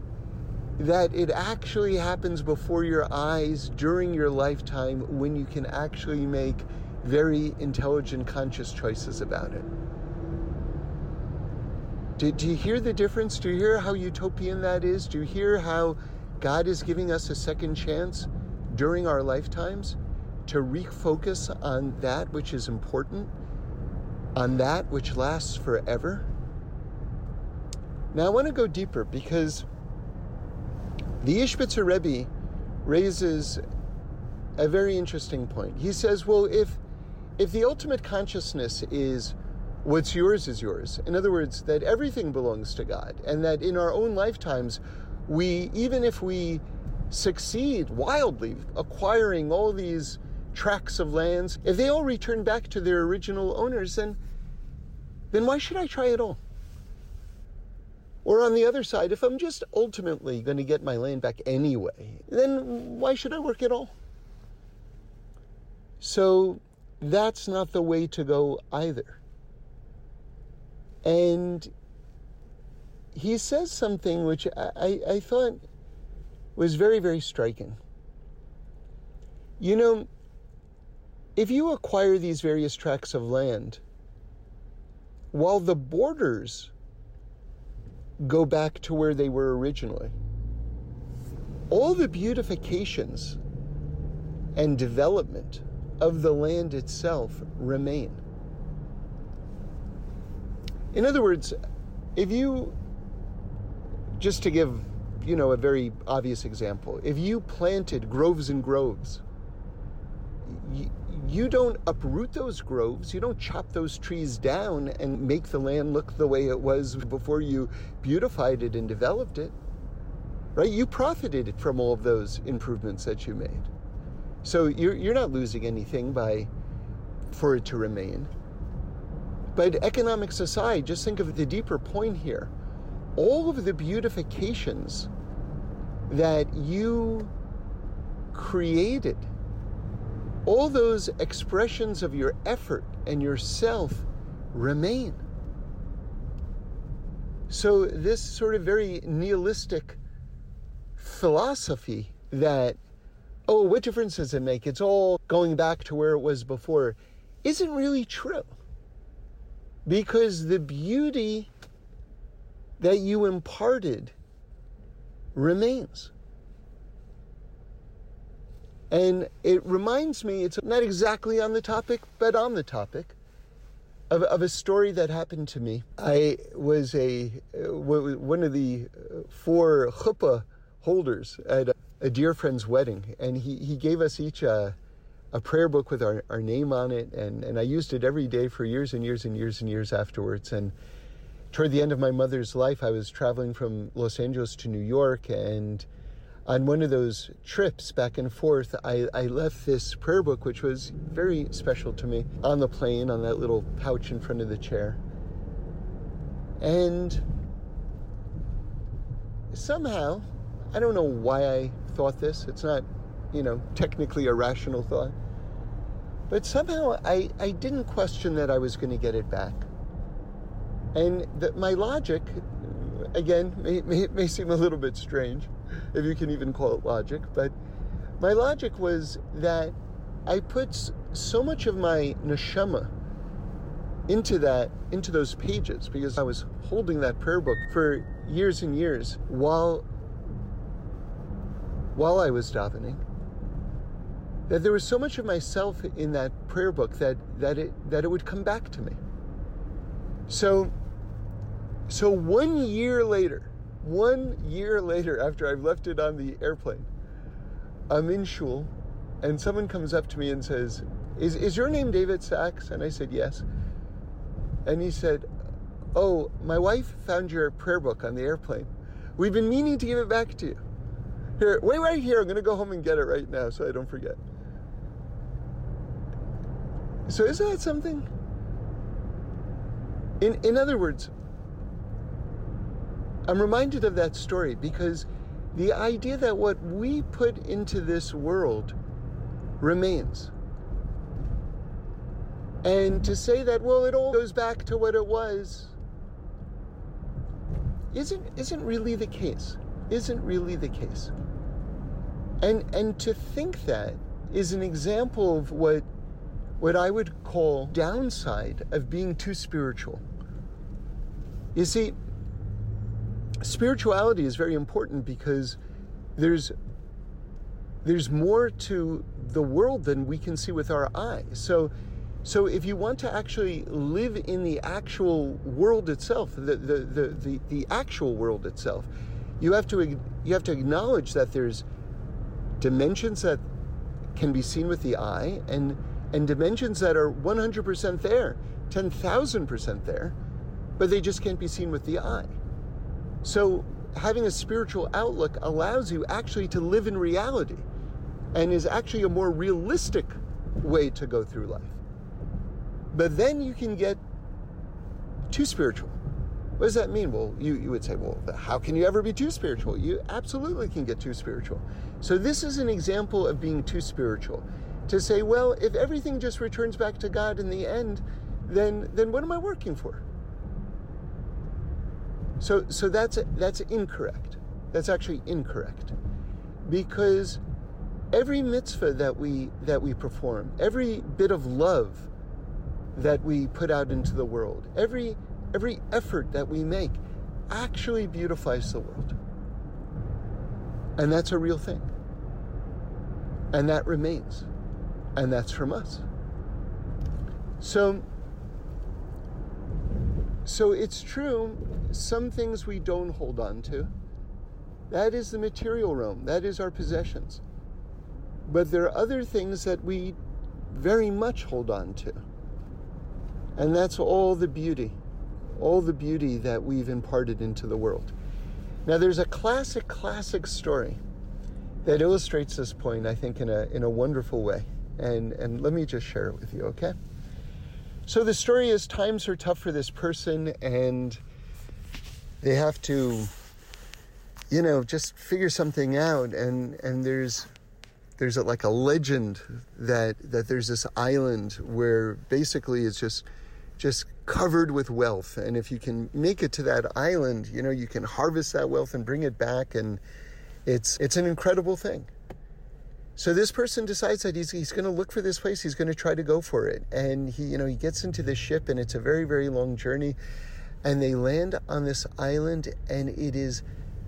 that 0.78 1.14
it 1.14 1.30
actually 1.30 1.96
happens 1.96 2.42
before 2.42 2.84
your 2.84 3.06
eyes 3.12 3.70
during 3.76 4.14
your 4.14 4.30
lifetime 4.30 5.00
when 5.18 5.36
you 5.36 5.44
can 5.44 5.66
actually 5.66 6.26
make 6.26 6.56
very 7.04 7.54
intelligent, 7.58 8.26
conscious 8.26 8.72
choices 8.72 9.20
about 9.20 9.52
it. 9.52 9.64
Do, 12.18 12.32
do, 12.32 12.48
you 12.48 12.56
hear 12.56 12.80
the 12.80 12.92
difference? 12.92 13.38
Do 13.38 13.50
you 13.50 13.58
hear 13.58 13.78
how 13.78 13.94
utopian 13.94 14.60
that 14.62 14.84
is? 14.84 15.08
Do 15.08 15.18
you 15.18 15.24
hear 15.24 15.58
how 15.58 15.96
God 16.40 16.66
is 16.66 16.82
giving 16.82 17.10
us 17.10 17.30
a 17.30 17.34
second 17.34 17.74
chance 17.74 18.28
during 18.76 19.06
our 19.06 19.22
lifetimes 19.22 19.96
to 20.46 20.58
refocus 20.58 21.56
on 21.62 21.94
that 22.00 22.32
which 22.32 22.54
is 22.54 22.68
important, 22.68 23.28
on 24.36 24.56
that 24.58 24.90
which 24.90 25.16
lasts 25.16 25.56
forever? 25.56 26.24
Now, 28.14 28.26
I 28.26 28.28
want 28.28 28.46
to 28.46 28.52
go 28.52 28.66
deeper 28.66 29.04
because 29.04 29.64
the 31.24 31.38
Ishbitzer 31.38 31.84
Rebbe 31.84 32.28
raises 32.84 33.60
a 34.58 34.68
very 34.68 34.96
interesting 34.96 35.46
point. 35.46 35.76
He 35.78 35.92
says, 35.92 36.26
well, 36.26 36.44
if 36.46 36.78
if 37.38 37.50
the 37.50 37.64
ultimate 37.64 38.02
consciousness 38.02 38.82
is 38.90 39.34
what's 39.84 40.14
yours 40.14 40.48
is 40.48 40.62
yours. 40.62 41.00
In 41.06 41.16
other 41.16 41.32
words, 41.32 41.62
that 41.62 41.82
everything 41.82 42.30
belongs 42.30 42.74
to 42.74 42.84
God, 42.84 43.16
and 43.26 43.44
that 43.44 43.62
in 43.62 43.76
our 43.76 43.92
own 43.92 44.14
lifetimes, 44.14 44.80
we, 45.28 45.70
even 45.72 46.04
if 46.04 46.22
we 46.22 46.60
succeed 47.10 47.88
wildly 47.90 48.56
acquiring 48.76 49.50
all 49.50 49.72
these 49.72 50.18
tracts 50.54 50.98
of 50.98 51.12
lands, 51.12 51.58
if 51.64 51.76
they 51.76 51.88
all 51.88 52.04
return 52.04 52.44
back 52.44 52.68
to 52.68 52.80
their 52.80 53.02
original 53.02 53.58
owners, 53.58 53.96
then, 53.96 54.16
then 55.30 55.46
why 55.46 55.58
should 55.58 55.76
I 55.76 55.86
try 55.86 56.10
at 56.10 56.20
all? 56.20 56.38
Or 58.24 58.42
on 58.42 58.54
the 58.54 58.64
other 58.64 58.84
side, 58.84 59.12
if 59.12 59.22
I'm 59.22 59.38
just 59.38 59.64
ultimately 59.74 60.42
going 60.42 60.56
to 60.56 60.64
get 60.64 60.82
my 60.82 60.96
land 60.96 61.22
back 61.22 61.40
anyway, 61.44 62.18
then 62.28 63.00
why 63.00 63.14
should 63.14 63.32
I 63.32 63.38
work 63.38 63.62
at 63.62 63.72
all? 63.72 63.90
So 65.98 66.60
that's 67.00 67.46
not 67.48 67.72
the 67.72 67.82
way 67.82 68.06
to 68.08 68.24
go 68.24 68.60
either. 68.72 69.20
And 71.04 71.68
he 73.14 73.38
says 73.38 73.70
something 73.70 74.24
which 74.24 74.48
I, 74.56 75.00
I, 75.08 75.20
thought 75.20 75.60
was 76.56 76.74
very, 76.76 76.98
very 76.98 77.20
striking. 77.20 77.76
You 79.60 79.76
know, 79.76 80.08
if 81.36 81.50
you 81.50 81.70
acquire 81.70 82.18
these 82.18 82.40
various 82.40 82.74
tracts 82.74 83.14
of 83.14 83.22
land, 83.22 83.78
while 85.30 85.60
the 85.60 85.76
borders 85.76 86.71
go 88.26 88.44
back 88.44 88.80
to 88.80 88.94
where 88.94 89.14
they 89.14 89.28
were 89.28 89.56
originally, 89.56 90.10
all 91.70 91.94
the 91.94 92.08
beautifications 92.08 93.38
and 94.56 94.78
development 94.78 95.62
of 96.00 96.22
the 96.22 96.32
land 96.32 96.74
itself 96.74 97.42
remain. 97.56 98.14
In 100.94 101.06
other 101.06 101.22
words, 101.22 101.54
if 102.16 102.30
you, 102.30 102.76
just 104.18 104.42
to 104.42 104.50
give, 104.50 104.84
you 105.24 105.36
know, 105.36 105.52
a 105.52 105.56
very 105.56 105.92
obvious 106.06 106.44
example, 106.44 107.00
if 107.02 107.16
you 107.16 107.40
planted 107.40 108.10
groves 108.10 108.50
and 108.50 108.62
groves, 108.62 109.22
you, 111.32 111.48
don't 111.48 111.78
uproot 111.86 112.32
those 112.32 112.60
groves, 112.60 113.14
you 113.14 113.20
don't 113.20 113.38
chop 113.38 113.72
those 113.72 113.98
trees 113.98 114.38
down 114.38 114.88
and 115.00 115.20
make 115.20 115.44
the 115.44 115.58
land 115.58 115.92
look 115.92 116.16
the 116.16 116.26
way 116.26 116.48
it 116.48 116.60
was 116.60 116.96
before 116.96 117.40
you 117.40 117.68
beautified 118.02 118.62
it 118.62 118.76
and 118.76 118.88
developed 118.88 119.38
it. 119.38 119.50
Right? 120.54 120.70
You 120.70 120.84
profited 120.84 121.54
from 121.56 121.80
all 121.80 121.92
of 121.92 122.02
those 122.02 122.40
improvements 122.44 123.04
that 123.06 123.26
you 123.26 123.34
made. 123.34 123.62
So 124.42 124.66
you're, 124.66 124.94
you're 124.94 125.14
not 125.14 125.30
losing 125.30 125.66
anything 125.66 126.12
by 126.12 126.46
for 127.30 127.56
it 127.56 127.64
to 127.66 127.76
remain. 127.76 128.28
But 129.54 129.82
economics 129.84 130.40
aside, 130.40 130.86
just 130.86 131.04
think 131.04 131.20
of 131.20 131.36
the 131.36 131.46
deeper 131.46 131.78
point 131.78 132.16
here. 132.16 132.48
All 133.16 133.50
of 133.50 133.64
the 133.64 133.72
beautifications 133.72 135.08
that 136.10 136.52
you 136.54 137.28
created, 138.32 139.16
all 140.46 140.68
those 140.68 141.08
expressions 141.18 142.02
of 142.02 142.14
your 142.14 142.34
effort 142.46 142.84
and 143.06 143.22
yourself 143.22 143.92
remain. 144.54 145.14
So, 147.48 147.84
this 147.84 148.20
sort 148.20 148.54
of 148.54 148.62
very 148.62 149.00
nihilistic 149.04 149.96
philosophy 150.96 152.10
that, 152.30 152.76
oh, 153.46 153.62
what 153.62 153.82
difference 153.82 154.16
does 154.16 154.32
it 154.32 154.40
make? 154.40 154.66
It's 154.66 154.80
all 154.80 155.20
going 155.28 155.54
back 155.54 155.84
to 155.84 155.94
where 155.94 156.12
it 156.12 156.20
was 156.20 156.44
before, 156.44 156.96
isn't 157.44 157.70
really 157.70 158.04
true 158.04 158.44
because 159.86 160.46
the 160.46 160.58
beauty 160.58 161.50
that 162.80 162.98
you 162.98 163.26
imparted 163.26 164.12
remains. 165.34 166.10
And 168.92 169.26
it 169.42 169.64
reminds 169.64 170.22
me, 170.22 170.44
it's 170.44 170.62
not 170.62 170.82
exactly 170.82 171.40
on 171.40 171.54
the 171.54 171.62
topic, 171.62 172.02
but 172.18 172.36
on 172.36 172.52
the 172.52 172.62
topic 172.62 173.14
of, 174.10 174.22
of 174.24 174.42
a 174.42 174.50
story 174.50 174.92
that 174.92 175.08
happened 175.08 175.48
to 175.48 175.60
me. 175.60 175.82
I 175.96 176.36
was 176.54 176.94
a 176.94 177.32
uh, 177.54 177.72
one 177.72 178.42
of 178.42 178.52
the 178.52 178.88
uh, 178.94 179.22
four 179.30 179.90
chuppah 179.92 180.44
holders 180.82 181.40
at 181.48 181.70
a, 182.02 182.10
dear 182.10 182.34
friend's 182.34 182.66
wedding, 182.68 183.16
and 183.18 183.38
he, 183.38 183.56
he 183.56 183.76
gave 183.76 184.02
us 184.02 184.20
each 184.20 184.42
a, 184.42 184.74
a 185.32 185.40
prayer 185.40 185.70
book 185.70 185.90
with 185.90 186.02
our, 186.02 186.22
our 186.28 186.42
name 186.42 186.70
on 186.70 186.90
it, 186.90 187.14
and, 187.14 187.44
and 187.44 187.58
I 187.58 187.62
used 187.62 187.94
it 187.94 188.04
every 188.04 188.26
day 188.26 188.48
for 188.48 188.66
years 188.66 188.92
and 188.92 189.02
years 189.02 189.24
and 189.24 189.34
years 189.34 189.62
and 189.62 189.70
years 189.70 189.94
afterwards. 189.94 190.52
And 190.52 190.70
toward 191.50 191.70
the 191.70 191.80
end 191.80 191.92
of 191.92 191.98
my 191.98 192.10
mother's 192.10 192.54
life, 192.54 192.82
I 192.82 192.90
was 192.90 193.08
traveling 193.08 193.54
from 193.54 193.90
Los 193.94 194.20
Angeles 194.20 194.54
to 194.56 194.68
New 194.68 194.84
York, 194.84 195.30
and 195.30 195.82
on 196.46 196.66
one 196.66 196.82
of 196.82 196.90
those 196.90 197.30
trips 197.44 197.92
back 197.92 198.18
and 198.18 198.32
forth, 198.32 198.74
I, 198.84 199.06
I 199.14 199.22
left 199.22 199.64
this 199.64 199.94
prayer 199.94 200.22
book, 200.22 200.44
which 200.44 200.62
was 200.62 200.92
very 201.12 201.46
special 201.50 201.92
to 201.94 202.06
me, 202.06 202.24
on 202.42 202.58
the 202.58 202.68
plane, 202.68 203.10
on 203.10 203.22
that 203.22 203.38
little 203.38 203.62
pouch 203.80 204.10
in 204.10 204.18
front 204.18 204.40
of 204.40 204.48
the 204.48 204.58
chair. 204.58 204.96
And 206.60 207.22
somehow, 209.52 210.20
I 210.74 210.80
don't 210.80 210.94
know 210.94 211.02
why 211.02 211.48
I 211.48 211.70
thought 211.94 212.20
this, 212.20 212.46
it's 212.48 212.64
not, 212.64 212.82
you 213.32 213.42
know, 213.42 213.62
technically 213.74 214.26
a 214.26 214.34
rational 214.34 214.82
thought. 214.82 215.12
But 216.28 216.44
somehow 216.44 216.98
I, 217.04 217.30
I 217.38 217.52
didn't 217.52 217.84
question 217.84 218.34
that 218.36 218.50
I 218.50 218.58
was 218.58 218.76
going 218.76 218.90
to 218.90 218.96
get 218.96 219.14
it 219.14 219.30
back. 219.30 219.52
And 220.94 221.26
that 221.40 221.56
my 221.56 221.70
logic, 221.74 222.22
again, 223.14 223.54
may, 223.58 223.80
may, 223.82 224.08
may 224.08 224.26
seem 224.26 224.50
a 224.50 224.56
little 224.56 224.78
bit 224.78 224.96
strange, 224.96 225.44
if 225.94 226.04
you 226.04 226.14
can 226.14 226.30
even 226.30 226.52
call 226.52 226.74
it 226.74 226.84
logic, 226.84 227.22
but 227.34 227.52
my 228.20 228.32
logic 228.32 228.78
was 228.78 229.18
that 229.34 229.72
I 230.26 230.40
put 230.40 230.90
so 231.12 231.42
much 231.42 231.66
of 231.66 231.76
my 231.76 232.14
neshama 232.24 232.88
into 234.08 234.38
that, 234.40 234.70
into 234.90 235.10
those 235.10 235.34
pages, 235.34 235.88
because 235.88 236.18
I 236.18 236.22
was 236.22 236.44
holding 236.68 237.00
that 237.00 237.18
prayer 237.18 237.40
book 237.40 237.58
for 237.72 238.04
years 238.28 238.62
and 238.62 238.76
years 238.76 239.18
while, 239.28 239.84
while 241.94 242.18
I 242.18 242.30
was 242.30 242.50
davening 242.52 242.96
that 244.48 244.62
there 244.62 244.72
was 244.72 244.84
so 244.84 244.98
much 244.98 245.18
of 245.18 245.24
myself 245.24 245.82
in 245.96 246.12
that 246.12 246.30
prayer 246.48 246.72
book 246.72 246.98
that 246.98 247.16
that 247.40 247.56
it 247.58 247.90
that 247.90 248.04
it 248.04 248.08
would 248.08 248.24
come 248.24 248.42
back 248.42 248.70
to 248.70 248.82
me. 248.82 248.92
So 250.28 250.70
so 251.88 252.10
one 252.10 252.58
year 252.66 253.04
later, 253.04 253.50
one 253.84 254.36
year 254.48 254.80
later 254.80 255.20
after 255.20 255.48
I've 255.48 255.62
left 255.62 255.86
it 255.86 255.98
on 255.98 256.16
the 256.16 256.36
airplane, 256.40 256.84
I'm 257.90 258.10
in 258.10 258.24
shul 258.24 258.66
and 259.22 259.40
someone 259.40 259.68
comes 259.68 259.94
up 259.94 260.08
to 260.08 260.18
me 260.18 260.30
and 260.30 260.44
says, 260.44 260.82
Is 261.18 261.36
is 261.36 261.56
your 261.56 261.68
name 261.68 261.90
David 261.90 262.22
Sacks? 262.22 262.70
And 262.70 262.82
I 262.82 262.88
said, 262.88 263.12
Yes. 263.12 263.42
And 264.66 264.80
he 264.82 264.90
said, 264.90 265.24
Oh, 265.94 266.30
my 266.42 266.58
wife 266.58 266.94
found 267.06 267.30
your 267.30 267.50
prayer 267.50 267.80
book 267.80 268.04
on 268.04 268.14
the 268.14 268.22
airplane. 268.22 268.66
We've 269.16 269.32
been 269.32 269.48
meaning 269.48 269.78
to 269.78 269.86
give 269.86 269.98
it 269.98 270.08
back 270.08 270.36
to 270.38 270.46
you. 270.46 270.58
Here, 271.38 271.60
wait 271.62 271.78
right 271.78 272.02
here. 272.02 272.20
I'm 272.20 272.26
going 272.26 272.36
to 272.36 272.42
go 272.42 272.56
home 272.56 272.72
and 272.72 272.82
get 272.82 272.98
it 272.98 273.04
right 273.04 273.28
now 273.28 273.50
so 273.50 273.68
I 273.68 273.72
don't 273.72 273.88
forget. 273.88 274.16
So 277.08 277.24
isn't 277.24 277.50
that 277.50 277.60
something? 277.60 278.08
In 280.20 280.38
in 280.44 280.56
other 280.56 280.78
words, 280.78 281.10
I'm 283.28 283.40
reminded 283.40 283.84
of 283.84 283.94
that 283.96 284.16
story 284.16 284.54
because 284.54 285.06
the 285.56 285.72
idea 285.72 286.16
that 286.16 286.36
what 286.36 286.60
we 286.62 287.02
put 287.02 287.46
into 287.46 287.80
this 287.80 288.14
world 288.14 288.74
remains. 289.60 290.30
And 292.64 293.04
to 293.04 293.14
say 293.14 293.42
that, 293.42 293.62
well, 293.62 293.84
it 293.84 293.94
all 293.94 294.12
goes 294.12 294.32
back 294.32 294.64
to 294.64 294.76
what 294.76 294.94
it 294.94 295.06
was, 295.06 295.68
isn't 297.94 298.26
isn't 298.36 298.64
really 298.64 298.94
the 298.94 299.06
case. 299.06 299.56
Isn't 299.90 300.22
really 300.22 300.56
the 300.56 300.68
case. 300.68 301.10
And 302.42 302.64
and 302.74 302.98
to 303.00 303.12
think 303.12 303.64
that 303.66 303.94
is 304.32 304.52
an 304.52 304.62
example 304.62 305.38
of 305.38 305.52
what 305.52 305.82
what 306.60 306.76
I 306.76 306.90
would 306.90 307.12
call 307.24 307.66
downside 307.66 308.62
of 308.70 308.88
being 308.88 309.14
too 309.14 309.34
spiritual. 309.34 310.00
You 311.54 311.64
see, 311.64 311.92
spirituality 313.42 314.24
is 314.24 314.36
very 314.36 314.54
important 314.54 315.04
because 315.04 315.56
there's 316.16 316.52
there's 317.84 318.10
more 318.10 318.48
to 318.48 319.04
the 319.32 319.42
world 319.42 319.84
than 319.84 320.06
we 320.06 320.16
can 320.16 320.36
see 320.36 320.52
with 320.52 320.70
our 320.70 320.88
eyes. 320.94 321.24
So 321.32 321.70
so 322.22 322.46
if 322.46 322.64
you 322.64 322.76
want 322.76 322.98
to 323.00 323.12
actually 323.12 323.64
live 323.64 324.16
in 324.16 324.44
the 324.44 324.60
actual 324.60 325.32
world 325.44 325.90
itself, 325.90 326.30
the, 326.36 326.54
the, 326.56 326.76
the, 326.78 327.08
the, 327.08 327.40
the 327.48 327.66
actual 327.68 328.14
world 328.14 328.46
itself, 328.46 328.84
you 329.40 329.52
have 329.54 329.66
to 329.68 329.98
you 330.24 330.32
have 330.32 330.44
to 330.44 330.52
acknowledge 330.52 331.14
that 331.14 331.32
there's 331.32 331.64
dimensions 332.60 333.22
that 333.22 333.40
can 334.14 334.32
be 334.32 334.42
seen 334.42 334.68
with 334.68 334.82
the 334.82 334.96
eye 334.96 335.40
and 335.48 335.76
and 336.12 336.28
dimensions 336.28 336.78
that 336.80 336.96
are 336.96 337.10
100% 337.10 338.02
there, 338.02 338.36
10,000% 338.68 339.84
there, 339.86 340.14
but 340.76 340.90
they 340.90 341.00
just 341.00 341.22
can't 341.22 341.40
be 341.40 341.48
seen 341.48 341.70
with 341.70 341.86
the 341.86 341.98
eye. 341.98 342.26
So, 343.22 343.64
having 343.96 344.26
a 344.26 344.30
spiritual 344.30 344.88
outlook 344.94 345.38
allows 345.42 345.92
you 345.92 346.04
actually 346.06 346.48
to 346.48 346.60
live 346.60 346.86
in 346.86 346.96
reality 346.96 347.56
and 348.34 348.52
is 348.52 348.66
actually 348.66 349.04
a 349.04 349.08
more 349.08 349.30
realistic 349.30 350.06
way 350.56 350.90
to 350.90 351.06
go 351.06 351.22
through 351.22 351.46
life. 351.46 351.62
But 352.94 353.16
then 353.16 353.40
you 353.40 353.54
can 353.54 353.76
get 353.76 353.96
too 355.30 355.44
spiritual. 355.44 355.88
What 356.58 356.66
does 356.66 356.74
that 356.74 356.90
mean? 356.90 357.12
Well, 357.12 357.34
you, 357.38 357.54
you 357.54 357.70
would 357.70 357.84
say, 357.84 357.96
well, 357.96 358.18
how 358.36 358.58
can 358.58 358.76
you 358.76 358.86
ever 358.86 359.02
be 359.02 359.12
too 359.12 359.30
spiritual? 359.30 359.76
You 359.76 360.00
absolutely 360.08 360.68
can 360.68 360.84
get 360.84 361.00
too 361.00 361.14
spiritual. 361.14 361.60
So, 362.00 362.18
this 362.18 362.42
is 362.42 362.58
an 362.58 362.68
example 362.68 363.26
of 363.26 363.40
being 363.40 363.62
too 363.62 363.80
spiritual. 363.80 364.42
To 364.88 365.00
say, 365.00 365.22
well, 365.22 365.52
if 365.52 365.74
everything 365.74 366.18
just 366.18 366.40
returns 366.40 366.76
back 366.76 366.98
to 366.98 367.08
God 367.08 367.38
in 367.38 367.48
the 367.48 367.66
end, 367.66 368.02
then, 368.48 368.90
then 368.94 369.12
what 369.12 369.22
am 369.22 369.30
I 369.32 369.38
working 369.38 369.76
for? 369.76 370.02
So, 372.42 372.64
so 372.68 372.88
that's, 372.88 373.20
that's 373.36 373.60
incorrect. 373.60 374.36
That's 374.72 374.88
actually 374.88 375.22
incorrect. 375.26 375.92
Because 376.68 377.38
every 378.12 378.42
mitzvah 378.42 378.94
that 378.94 379.16
we, 379.16 379.50
that 379.62 379.80
we 379.80 379.94
perform, 379.94 380.50
every 380.58 381.04
bit 381.16 381.30
of 381.30 381.46
love 381.46 382.08
that 382.96 383.22
we 383.22 383.46
put 383.46 383.70
out 383.70 383.92
into 383.92 384.14
the 384.14 384.24
world, 384.24 384.66
every 384.76 385.16
every 385.54 385.78
effort 385.92 386.32
that 386.32 386.48
we 386.48 386.64
make 386.64 386.90
actually 387.50 388.08
beautifies 388.08 388.72
the 388.72 388.80
world. 388.80 389.14
And 390.98 391.12
that's 391.12 391.30
a 391.30 391.38
real 391.38 391.58
thing. 391.58 391.80
And 393.52 393.68
that 393.68 393.86
remains. 393.86 394.46
And 395.14 395.32
that's 395.32 395.52
from 395.52 395.72
us. 395.72 396.00
So 397.60 398.02
so 400.44 400.72
it's 400.72 401.02
true 401.02 401.56
some 401.92 402.30
things 402.30 402.66
we 402.66 402.78
don't 402.78 403.10
hold 403.10 403.38
on 403.38 403.62
to. 403.62 403.86
That 404.90 405.14
is 405.14 405.30
the 405.30 405.38
material 405.38 405.94
realm. 405.94 406.24
That 406.24 406.44
is 406.44 406.60
our 406.60 406.70
possessions. 406.70 407.40
But 408.50 408.70
there 408.70 408.84
are 408.84 408.96
other 408.96 409.24
things 409.24 409.64
that 409.64 409.82
we 409.84 410.14
very 410.74 411.10
much 411.10 411.44
hold 411.44 411.70
on 411.70 411.94
to. 411.94 412.12
And 413.56 413.74
that's 413.74 413.98
all 413.98 414.34
the 414.34 414.48
beauty, 414.48 414.92
all 415.60 415.80
the 415.80 415.92
beauty 415.92 416.38
that 416.38 416.62
we've 416.62 416.88
imparted 416.88 417.40
into 417.40 417.66
the 417.66 417.76
world. 417.76 418.12
Now, 418.86 418.98
there's 418.98 419.18
a 419.18 419.24
classic, 419.26 419.86
classic 419.86 420.46
story 420.46 420.96
that 421.84 422.02
illustrates 422.02 422.56
this 422.56 422.72
point, 422.72 423.06
I 423.06 423.14
think, 423.14 423.40
in 423.40 423.48
a, 423.48 423.62
in 423.72 423.82
a 423.82 423.90
wonderful 423.90 424.42
way. 424.42 424.64
And, 424.98 425.32
and 425.32 425.60
let 425.60 425.72
me 425.72 425.86
just 425.86 426.06
share 426.06 426.28
it 426.28 426.38
with 426.38 426.52
you, 426.52 426.62
okay? 426.64 426.92
So, 428.04 428.24
the 428.24 428.34
story 428.34 428.68
is 428.68 428.86
times 428.86 429.28
are 429.28 429.36
tough 429.36 429.58
for 429.58 429.72
this 429.72 429.88
person, 429.88 430.54
and 430.60 431.16
they 432.42 432.56
have 432.56 432.80
to, 432.82 433.26
you 434.50 434.62
know, 434.62 434.82
just 434.82 435.16
figure 435.16 435.48
something 435.48 435.96
out. 435.96 436.34
And, 436.34 436.74
and 436.82 437.04
there's 437.04 437.46
there's 438.18 438.36
a, 438.36 438.42
like 438.42 438.64
a 438.64 438.68
legend 438.68 439.40
that 439.78 440.16
that 440.30 440.48
there's 440.48 440.68
this 440.68 440.86
island 440.96 441.54
where 441.54 442.14
basically 442.28 442.84
it's 442.84 443.00
just 443.00 443.24
just 443.78 444.04
covered 444.26 444.70
with 444.70 444.90
wealth. 444.90 445.36
And 445.36 445.56
if 445.56 445.72
you 445.72 445.78
can 445.78 446.08
make 446.14 446.42
it 446.42 446.52
to 446.52 446.62
that 446.64 446.96
island, 446.96 447.48
you 447.52 447.62
know, 447.62 447.70
you 447.70 447.86
can 447.88 448.04
harvest 448.04 448.52
that 448.52 448.70
wealth 448.70 448.94
and 448.94 449.04
bring 449.04 449.24
it 449.24 449.36
back. 449.38 449.74
And 449.74 449.98
it's, 450.66 450.96
it's 450.98 451.16
an 451.16 451.26
incredible 451.26 451.76
thing. 451.76 452.06
So 453.14 453.34
this 453.34 453.52
person 453.52 453.84
decides 453.84 454.22
that 454.22 454.36
he's, 454.36 454.50
he's 454.50 454.72
going 454.72 454.84
to 454.84 454.90
look 454.90 455.12
for 455.12 455.20
this 455.20 455.38
place. 455.38 455.62
He's 455.62 455.74
going 455.74 455.88
to 455.88 455.94
try 455.94 456.14
to 456.14 456.22
go 456.22 456.40
for 456.40 456.66
it. 456.66 456.84
And 456.90 457.28
he, 457.28 457.44
you 457.44 457.58
know, 457.58 457.66
he 457.66 457.76
gets 457.76 458.04
into 458.04 458.22
this 458.22 458.38
ship 458.38 458.68
and 458.68 458.80
it's 458.80 458.94
a 458.94 459.00
very, 459.00 459.24
very 459.24 459.48
long 459.48 459.76
journey. 459.76 460.14
And 460.84 461.00
they 461.00 461.14
land 461.14 461.58
on 461.68 461.84
this 461.84 462.06
island 462.18 462.74
and 462.88 463.10
it 463.10 463.36
is 463.36 463.62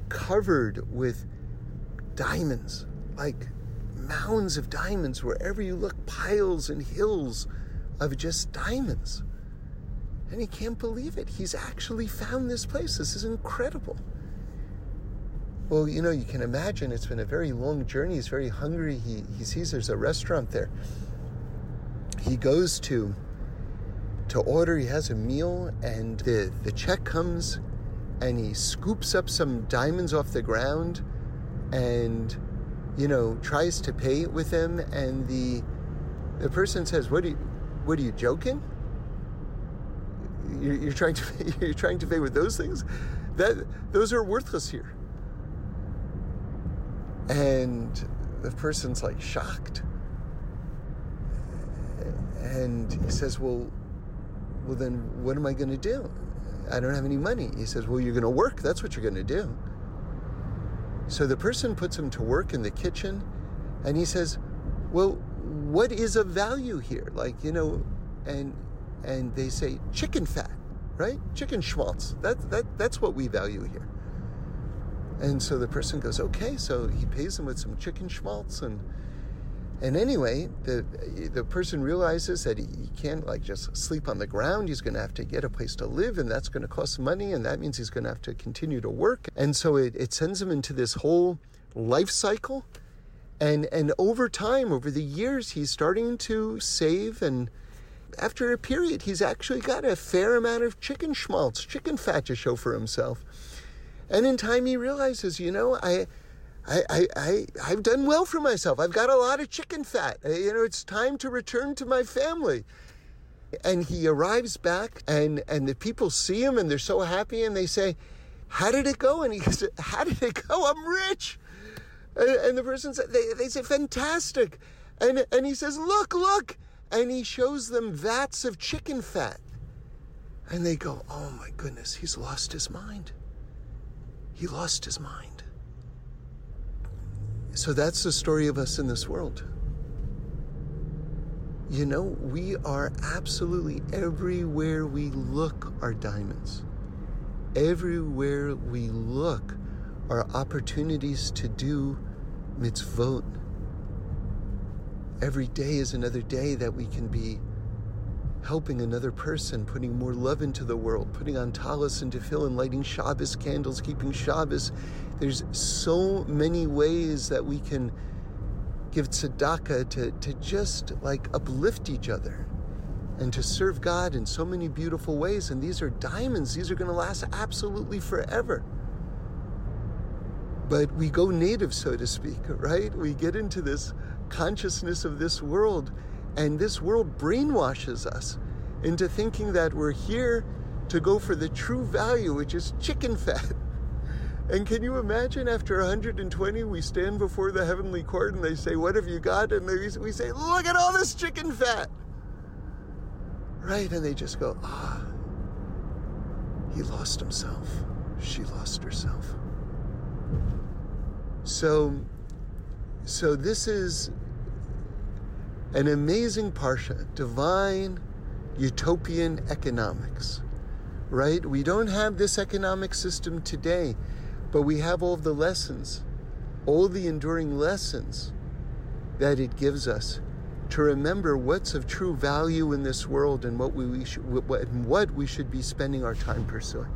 covered 0.09 0.91
with 0.93 1.27
diamonds, 2.15 2.87
like 3.17 3.47
mounds 3.95 4.57
of 4.57 4.71
diamonds. 4.71 5.23
Wherever 5.23 5.61
you 5.61 5.77
look, 5.77 6.07
piles 6.07 6.71
and 6.71 6.83
hills 6.83 7.47
of 8.01 8.17
just 8.17 8.53
diamonds. 8.53 9.23
And 10.31 10.41
he 10.41 10.47
can't 10.47 10.79
believe 10.79 11.19
it. 11.19 11.29
He's 11.29 11.55
actually 11.55 12.07
found 12.07 12.51
this 12.51 12.65
place. 12.67 12.99
This 12.99 13.15
is 13.15 13.25
incredible. 13.25 13.97
Well, 15.71 15.89
you 15.89 16.03
know, 16.03 16.11
you 16.11 16.25
can 16.25 16.43
imagine 16.43 16.93
it's 16.93 17.07
been 17.07 17.21
a 17.21 17.25
very 17.25 17.53
long 17.53 17.87
journey. 17.87 18.17
He's 18.17 18.29
very 18.29 18.49
hungry. 18.49 18.99
He, 18.99 19.23
he 19.39 19.45
sees 19.45 19.71
there's 19.71 19.89
a 19.89 19.97
restaurant 19.97 20.51
there. 20.51 20.69
He 22.21 22.37
goes 22.37 22.79
to 22.81 23.15
to 24.29 24.41
order, 24.41 24.79
he 24.79 24.87
has 24.87 25.11
a 25.11 25.15
meal, 25.15 25.71
and 25.83 26.19
the, 26.21 26.51
the 26.63 26.73
check 26.73 27.05
comes 27.05 27.61
and 28.23 28.39
he 28.39 28.55
scoops 28.55 29.15
up 29.15 29.29
some 29.29 29.63
diamonds 29.63 30.15
off 30.15 30.33
the 30.33 30.41
ground 30.41 31.03
and 31.73 32.37
you 32.97 33.09
know 33.09 33.37
tries 33.43 33.81
to 33.81 33.93
pay 33.93 34.25
with 34.25 34.51
them 34.51 34.79
and 34.79 35.27
the 35.29 35.63
the 36.39 36.49
person 36.49 36.87
says, 36.87 37.11
What 37.11 37.25
are 37.25 37.29
you 37.29 37.39
what 37.85 37.99
are 37.99 38.03
you 38.03 38.13
joking? 38.13 38.63
You're, 40.61 40.75
you're 40.75 40.93
trying 40.93 41.15
to 41.15 41.55
you're 41.61 41.75
trying 41.75 41.99
to 42.01 42.07
pay 42.07 42.19
with 42.19 42.35
those 42.35 42.57
things. 42.57 42.85
That 43.37 43.67
those 43.93 44.13
are 44.13 44.23
worthless 44.23 44.71
here. 44.71 44.95
And 47.29 48.09
the 48.43 48.51
person's 48.51 49.03
like 49.03 49.21
shocked, 49.21 49.83
and 52.43 52.93
he 53.05 53.11
says, 53.11 53.39
"Well, 53.41 53.71
well 54.67 54.77
then 54.77 54.95
what 55.25 55.37
am 55.37 55.47
I 55.47 55.53
going 55.53 55.71
to 55.71 55.77
do? 55.77 56.11
I 56.71 56.81
don't 56.81 56.95
have 56.95 57.05
any 57.05 57.17
money." 57.17 57.51
He 57.57 57.65
says, 57.65 57.87
"Well, 57.87 58.01
you're 58.01 58.13
going 58.13 58.23
to 58.23 58.31
work. 58.31 58.61
That's 58.61 58.83
what 58.83 58.95
you're 58.95 59.03
going 59.03 59.15
to 59.15 59.25
do." 59.25 59.57
So 61.09 61.27
the 61.27 61.37
person 61.37 61.75
puts 61.75 61.99
him 61.99 62.11
to 62.11 62.23
work 62.23 62.53
in 62.53 62.63
the 62.63 62.71
kitchen, 62.71 63.23
and 63.85 63.97
he 63.97 64.05
says, 64.05 64.39
"Well, 64.93 65.13
what 65.75 65.93
is 65.93 66.17
of 66.17 66.29
value 66.29 66.79
here? 66.79 67.11
Like, 67.15 67.43
you 67.43 67.53
know, 67.53 67.85
and 68.27 68.55
and 69.05 69.35
they 69.37 69.49
say 69.49 69.79
chicken 69.93 70.27
fat, 70.27 70.51
right? 70.97 71.19
Chicken 71.35 71.61
schmaltz. 71.61 72.17
That, 72.23 72.51
that, 72.51 72.79
that's 72.79 73.01
what 73.01 73.15
we 73.15 73.29
value 73.29 73.65
here. 73.65 73.87
And 75.21 75.43
so 75.43 75.59
the 75.59 75.69
person 75.69 76.01
goes, 76.01 76.21
okay, 76.21 76.57
so 76.57 76.89
he 76.89 77.07
pays 77.07 77.37
them 77.37 77.47
with 77.47 77.59
some 77.59 77.77
chicken 77.79 78.09
schmaltz 78.09 78.63
and 78.63 78.81
and 79.83 79.97
anyway, 79.97 80.49
the 80.63 80.83
the 81.33 81.45
person 81.45 81.83
realizes 81.83 82.45
that 82.45 82.59
he, 82.59 82.65
he 82.65 82.89
can't 82.97 83.27
like 83.27 83.43
just 83.43 83.77
sleep 83.77 84.09
on 84.09 84.19
the 84.19 84.27
ground. 84.27 84.69
He's 84.69 84.81
going 84.81 84.95
to 84.95 85.01
have 85.01 85.13
to 85.15 85.25
get 85.25 85.45
a 85.45 85.51
place 85.51 85.75
to 85.77 85.87
live, 85.87 86.17
and 86.17 86.31
that's 86.31 86.49
going 86.49 86.63
to 86.63 86.69
cost 86.69 86.99
money, 86.99 87.33
and 87.33 87.45
that 87.45 87.59
means 87.59 87.77
he's 87.77 87.91
going 87.91 88.05
to 88.05 88.11
have 88.11 88.23
to 88.23 88.35
continue 88.35 88.81
to 88.81 88.89
work. 88.89 89.29
And 89.37 89.55
so 89.55 89.77
it, 89.77 89.95
it 89.97 90.13
sends 90.15 90.41
him 90.41 90.51
into 90.51 90.73
this 90.73 90.95
whole 90.95 91.39
life 91.75 92.09
cycle. 92.09 92.65
And 93.41 93.67
and 93.67 93.93
over 93.99 94.29
time, 94.29 94.73
over 94.73 94.91
the 94.91 95.03
years, 95.03 95.51
he's 95.51 95.71
starting 95.71 96.17
to 96.19 96.61
save 96.61 97.21
and 97.21 97.51
after 98.19 98.53
a 98.53 98.59
period, 98.59 99.03
he's 99.03 99.21
actually 99.21 99.61
got 99.61 99.85
a 99.85 99.97
fair 99.97 100.37
amount 100.37 100.63
of 100.63 100.81
chicken 100.81 101.15
schmaltz, 101.15 101.65
chicken 101.65 101.97
fat 101.97 102.27
to 102.27 102.37
show 102.37 102.57
for 102.57 102.73
himself. 102.73 103.25
And 104.11 104.27
in 104.27 104.37
time, 104.37 104.67
he 104.67 104.77
realizes, 104.77 105.41
you 105.41 105.51
know, 105.51 105.79
I, 105.83 106.07
I, 106.67 107.07
I, 107.17 107.47
I, 107.63 107.69
have 107.69 107.83
done 107.83 108.07
well 108.07 108.25
for 108.25 108.41
myself. 108.41 108.79
I've 108.79 108.93
got 108.93 109.11
a 109.11 109.17
lot 109.17 109.41
of 109.41 109.51
chicken 109.51 109.85
fat. 109.85 110.19
Uh, 110.25 110.31
you 110.31 110.53
know, 110.53 110.63
it's 110.63 110.85
time 110.85 111.19
to 111.19 111.31
return 111.31 111.75
to 111.77 111.87
my 111.87 112.03
family. 112.03 112.65
And 113.63 113.85
he 113.85 114.07
arrives 114.07 114.57
back, 114.57 115.03
and, 115.07 115.43
and 115.49 115.69
the 115.69 115.75
people 115.75 116.11
see 116.11 116.43
him, 116.43 116.59
and 116.59 116.71
they're 116.71 116.79
so 116.79 117.01
happy, 117.01 117.45
and 117.45 117.57
they 117.57 117.67
say, 117.67 117.97
How 118.49 118.71
did 118.71 118.87
it 118.87 118.99
go? 118.99 119.23
And 119.23 119.33
he 119.33 119.41
goes, 119.45 119.65
How 119.79 120.05
did 120.05 120.23
it 120.23 120.47
go? 120.49 120.67
I'm 120.67 120.87
rich. 120.87 121.39
And, 122.17 122.29
and 122.29 122.59
the 122.59 122.65
person 122.65 122.95
said, 122.95 123.13
they, 123.13 123.33
they 123.37 123.49
say, 123.49 123.63
Fantastic. 123.63 124.59
And, 125.01 125.25
and 125.33 125.47
he 125.47 125.55
says, 125.55 125.79
Look, 125.79 126.15
look 126.15 126.57
and 126.95 127.11
he 127.11 127.25
shows 127.25 127.69
them 127.69 127.93
vats 127.93 128.45
of 128.45 128.59
chicken 128.59 129.03
fat. 129.03 129.39
And 130.49 130.65
they 130.65 130.77
go, 130.77 131.03
Oh 131.11 131.31
my 131.31 131.49
goodness, 131.57 131.95
he's 131.95 132.17
lost 132.17 132.53
his 132.53 132.71
mind. 132.71 133.13
He 134.35 134.47
lost 134.47 134.85
his 134.85 135.01
mind. 135.01 135.45
So 137.53 137.73
that's 137.73 138.03
the 138.03 138.13
story 138.13 138.49
of 138.49 138.59
us 138.59 138.79
in 138.79 138.87
this 138.89 139.09
world. 139.09 139.45
You 141.71 141.87
know, 141.87 142.03
we 142.03 142.57
are 142.57 142.93
absolutely 143.03 143.81
everywhere 143.93 144.87
we 144.87 145.11
look 145.11 145.73
are 145.81 145.95
diamonds. 145.95 146.63
Everywhere 147.57 148.55
we 148.55 148.89
look 148.91 149.57
are 150.11 150.27
opportunities 150.35 151.31
to 151.33 151.49
do 151.49 151.97
mitzvot 152.61 153.25
Every 155.23 155.47
day 155.49 155.77
is 155.77 155.95
another 155.95 156.21
day 156.21 156.55
that 156.57 156.75
we 156.75 156.87
can 156.87 157.07
be 157.07 157.39
helping 158.45 158.81
another 158.81 159.11
person, 159.11 159.65
putting 159.65 159.99
more 159.99 160.13
love 160.13 160.43
into 160.43 160.65
the 160.65 160.77
world, 160.77 161.13
putting 161.13 161.37
on 161.37 161.53
talis 161.53 162.03
and 162.03 162.13
tefillin, 162.13 162.57
lighting 162.57 162.83
Shabbos 162.83 163.37
candles, 163.37 163.81
keeping 163.81 164.13
Shabbos. 164.13 164.73
There's 165.19 165.45
so 165.53 166.25
many 166.25 166.67
ways 166.67 167.29
that 167.29 167.45
we 167.45 167.61
can 167.61 167.93
give 168.91 169.11
tzedakah, 169.11 169.89
to, 169.91 170.13
to 170.13 170.35
just 170.35 170.93
like 171.03 171.29
uplift 171.35 171.89
each 171.89 172.09
other 172.09 172.47
and 173.19 173.33
to 173.33 173.43
serve 173.43 173.81
God 173.81 174.15
in 174.15 174.27
so 174.27 174.45
many 174.45 174.69
beautiful 174.69 175.17
ways. 175.19 175.51
And 175.51 175.63
these 175.63 175.83
are 175.83 175.91
diamonds, 175.91 176.55
these 176.55 176.71
are 176.71 176.75
going 176.75 176.91
to 176.91 176.97
last 176.97 177.25
absolutely 177.33 178.01
forever. 178.01 178.63
But 180.69 180.93
we 180.95 181.11
go 181.11 181.31
native, 181.31 181.75
so 181.75 181.97
to 181.97 182.07
speak, 182.07 182.39
right? 182.47 182.95
We 182.95 183.15
get 183.15 183.37
into 183.37 183.61
this 183.63 183.93
consciousness 184.29 185.05
of 185.05 185.19
this 185.19 185.43
world, 185.43 185.93
and 186.37 186.59
this 186.59 186.81
world 186.81 187.17
brainwashes 187.19 188.07
us 188.07 188.39
into 188.83 189.09
thinking 189.09 189.53
that 189.53 189.73
we're 189.73 189.93
here 189.93 190.45
to 190.89 191.01
go 191.01 191.19
for 191.19 191.35
the 191.35 191.49
true 191.49 191.85
value, 191.85 192.35
which 192.35 192.55
is 192.55 192.75
chicken 192.81 193.17
fat. 193.17 193.53
And 194.51 194.67
can 194.67 194.83
you 194.83 194.99
imagine 194.99 195.49
after 195.49 195.79
120 195.79 196.65
we 196.65 196.83
stand 196.83 197.19
before 197.19 197.51
the 197.51 197.65
heavenly 197.65 198.03
court 198.03 198.35
and 198.35 198.45
they 198.45 198.55
say, 198.55 198.77
What 198.77 198.95
have 198.95 199.09
you 199.09 199.19
got? 199.19 199.53
And 199.53 199.65
we 199.99 200.13
say, 200.13 200.33
Look 200.33 200.67
at 200.67 200.77
all 200.77 200.93
this 200.93 201.15
chicken 201.15 201.51
fat. 201.51 201.89
Right? 203.61 203.91
And 203.91 204.05
they 204.05 204.13
just 204.13 204.39
go, 204.39 204.59
Ah, 204.63 205.03
he 206.75 206.83
lost 206.83 207.21
himself. 207.21 207.67
She 208.21 208.43
lost 208.43 208.83
herself. 208.83 209.27
So, 211.45 211.99
so 213.05 213.37
this 213.37 213.67
is 213.67 214.11
an 215.75 215.89
amazing 215.89 216.53
parsha, 216.53 217.05
divine 217.17 217.99
utopian 218.57 219.45
economics, 219.51 220.41
right? 221.11 221.45
We 221.45 221.65
don't 221.65 221.89
have 221.89 222.17
this 222.17 222.39
economic 222.39 222.95
system 222.95 223.43
today, 223.43 223.97
but 224.53 224.63
we 224.63 224.79
have 224.79 225.03
all 225.03 225.17
the 225.17 225.33
lessons, 225.33 226.05
all 226.65 226.89
the 226.89 227.09
enduring 227.09 227.59
lessons 227.59 228.33
that 229.19 229.41
it 229.41 229.57
gives 229.57 229.89
us 229.89 230.21
to 230.71 230.83
remember 230.83 231.37
what's 231.37 231.75
of 231.75 231.89
true 231.89 232.15
value 232.15 232.73
in 232.73 232.85
this 232.85 233.09
world 233.09 233.45
and 233.45 233.59
what 233.59 233.75
we, 233.75 234.05
should, 234.05 234.25
what 234.87 235.11
we 235.11 235.27
should 235.27 235.51
be 235.51 235.61
spending 235.61 236.05
our 236.05 236.15
time 236.15 236.45
pursuing. 236.47 236.91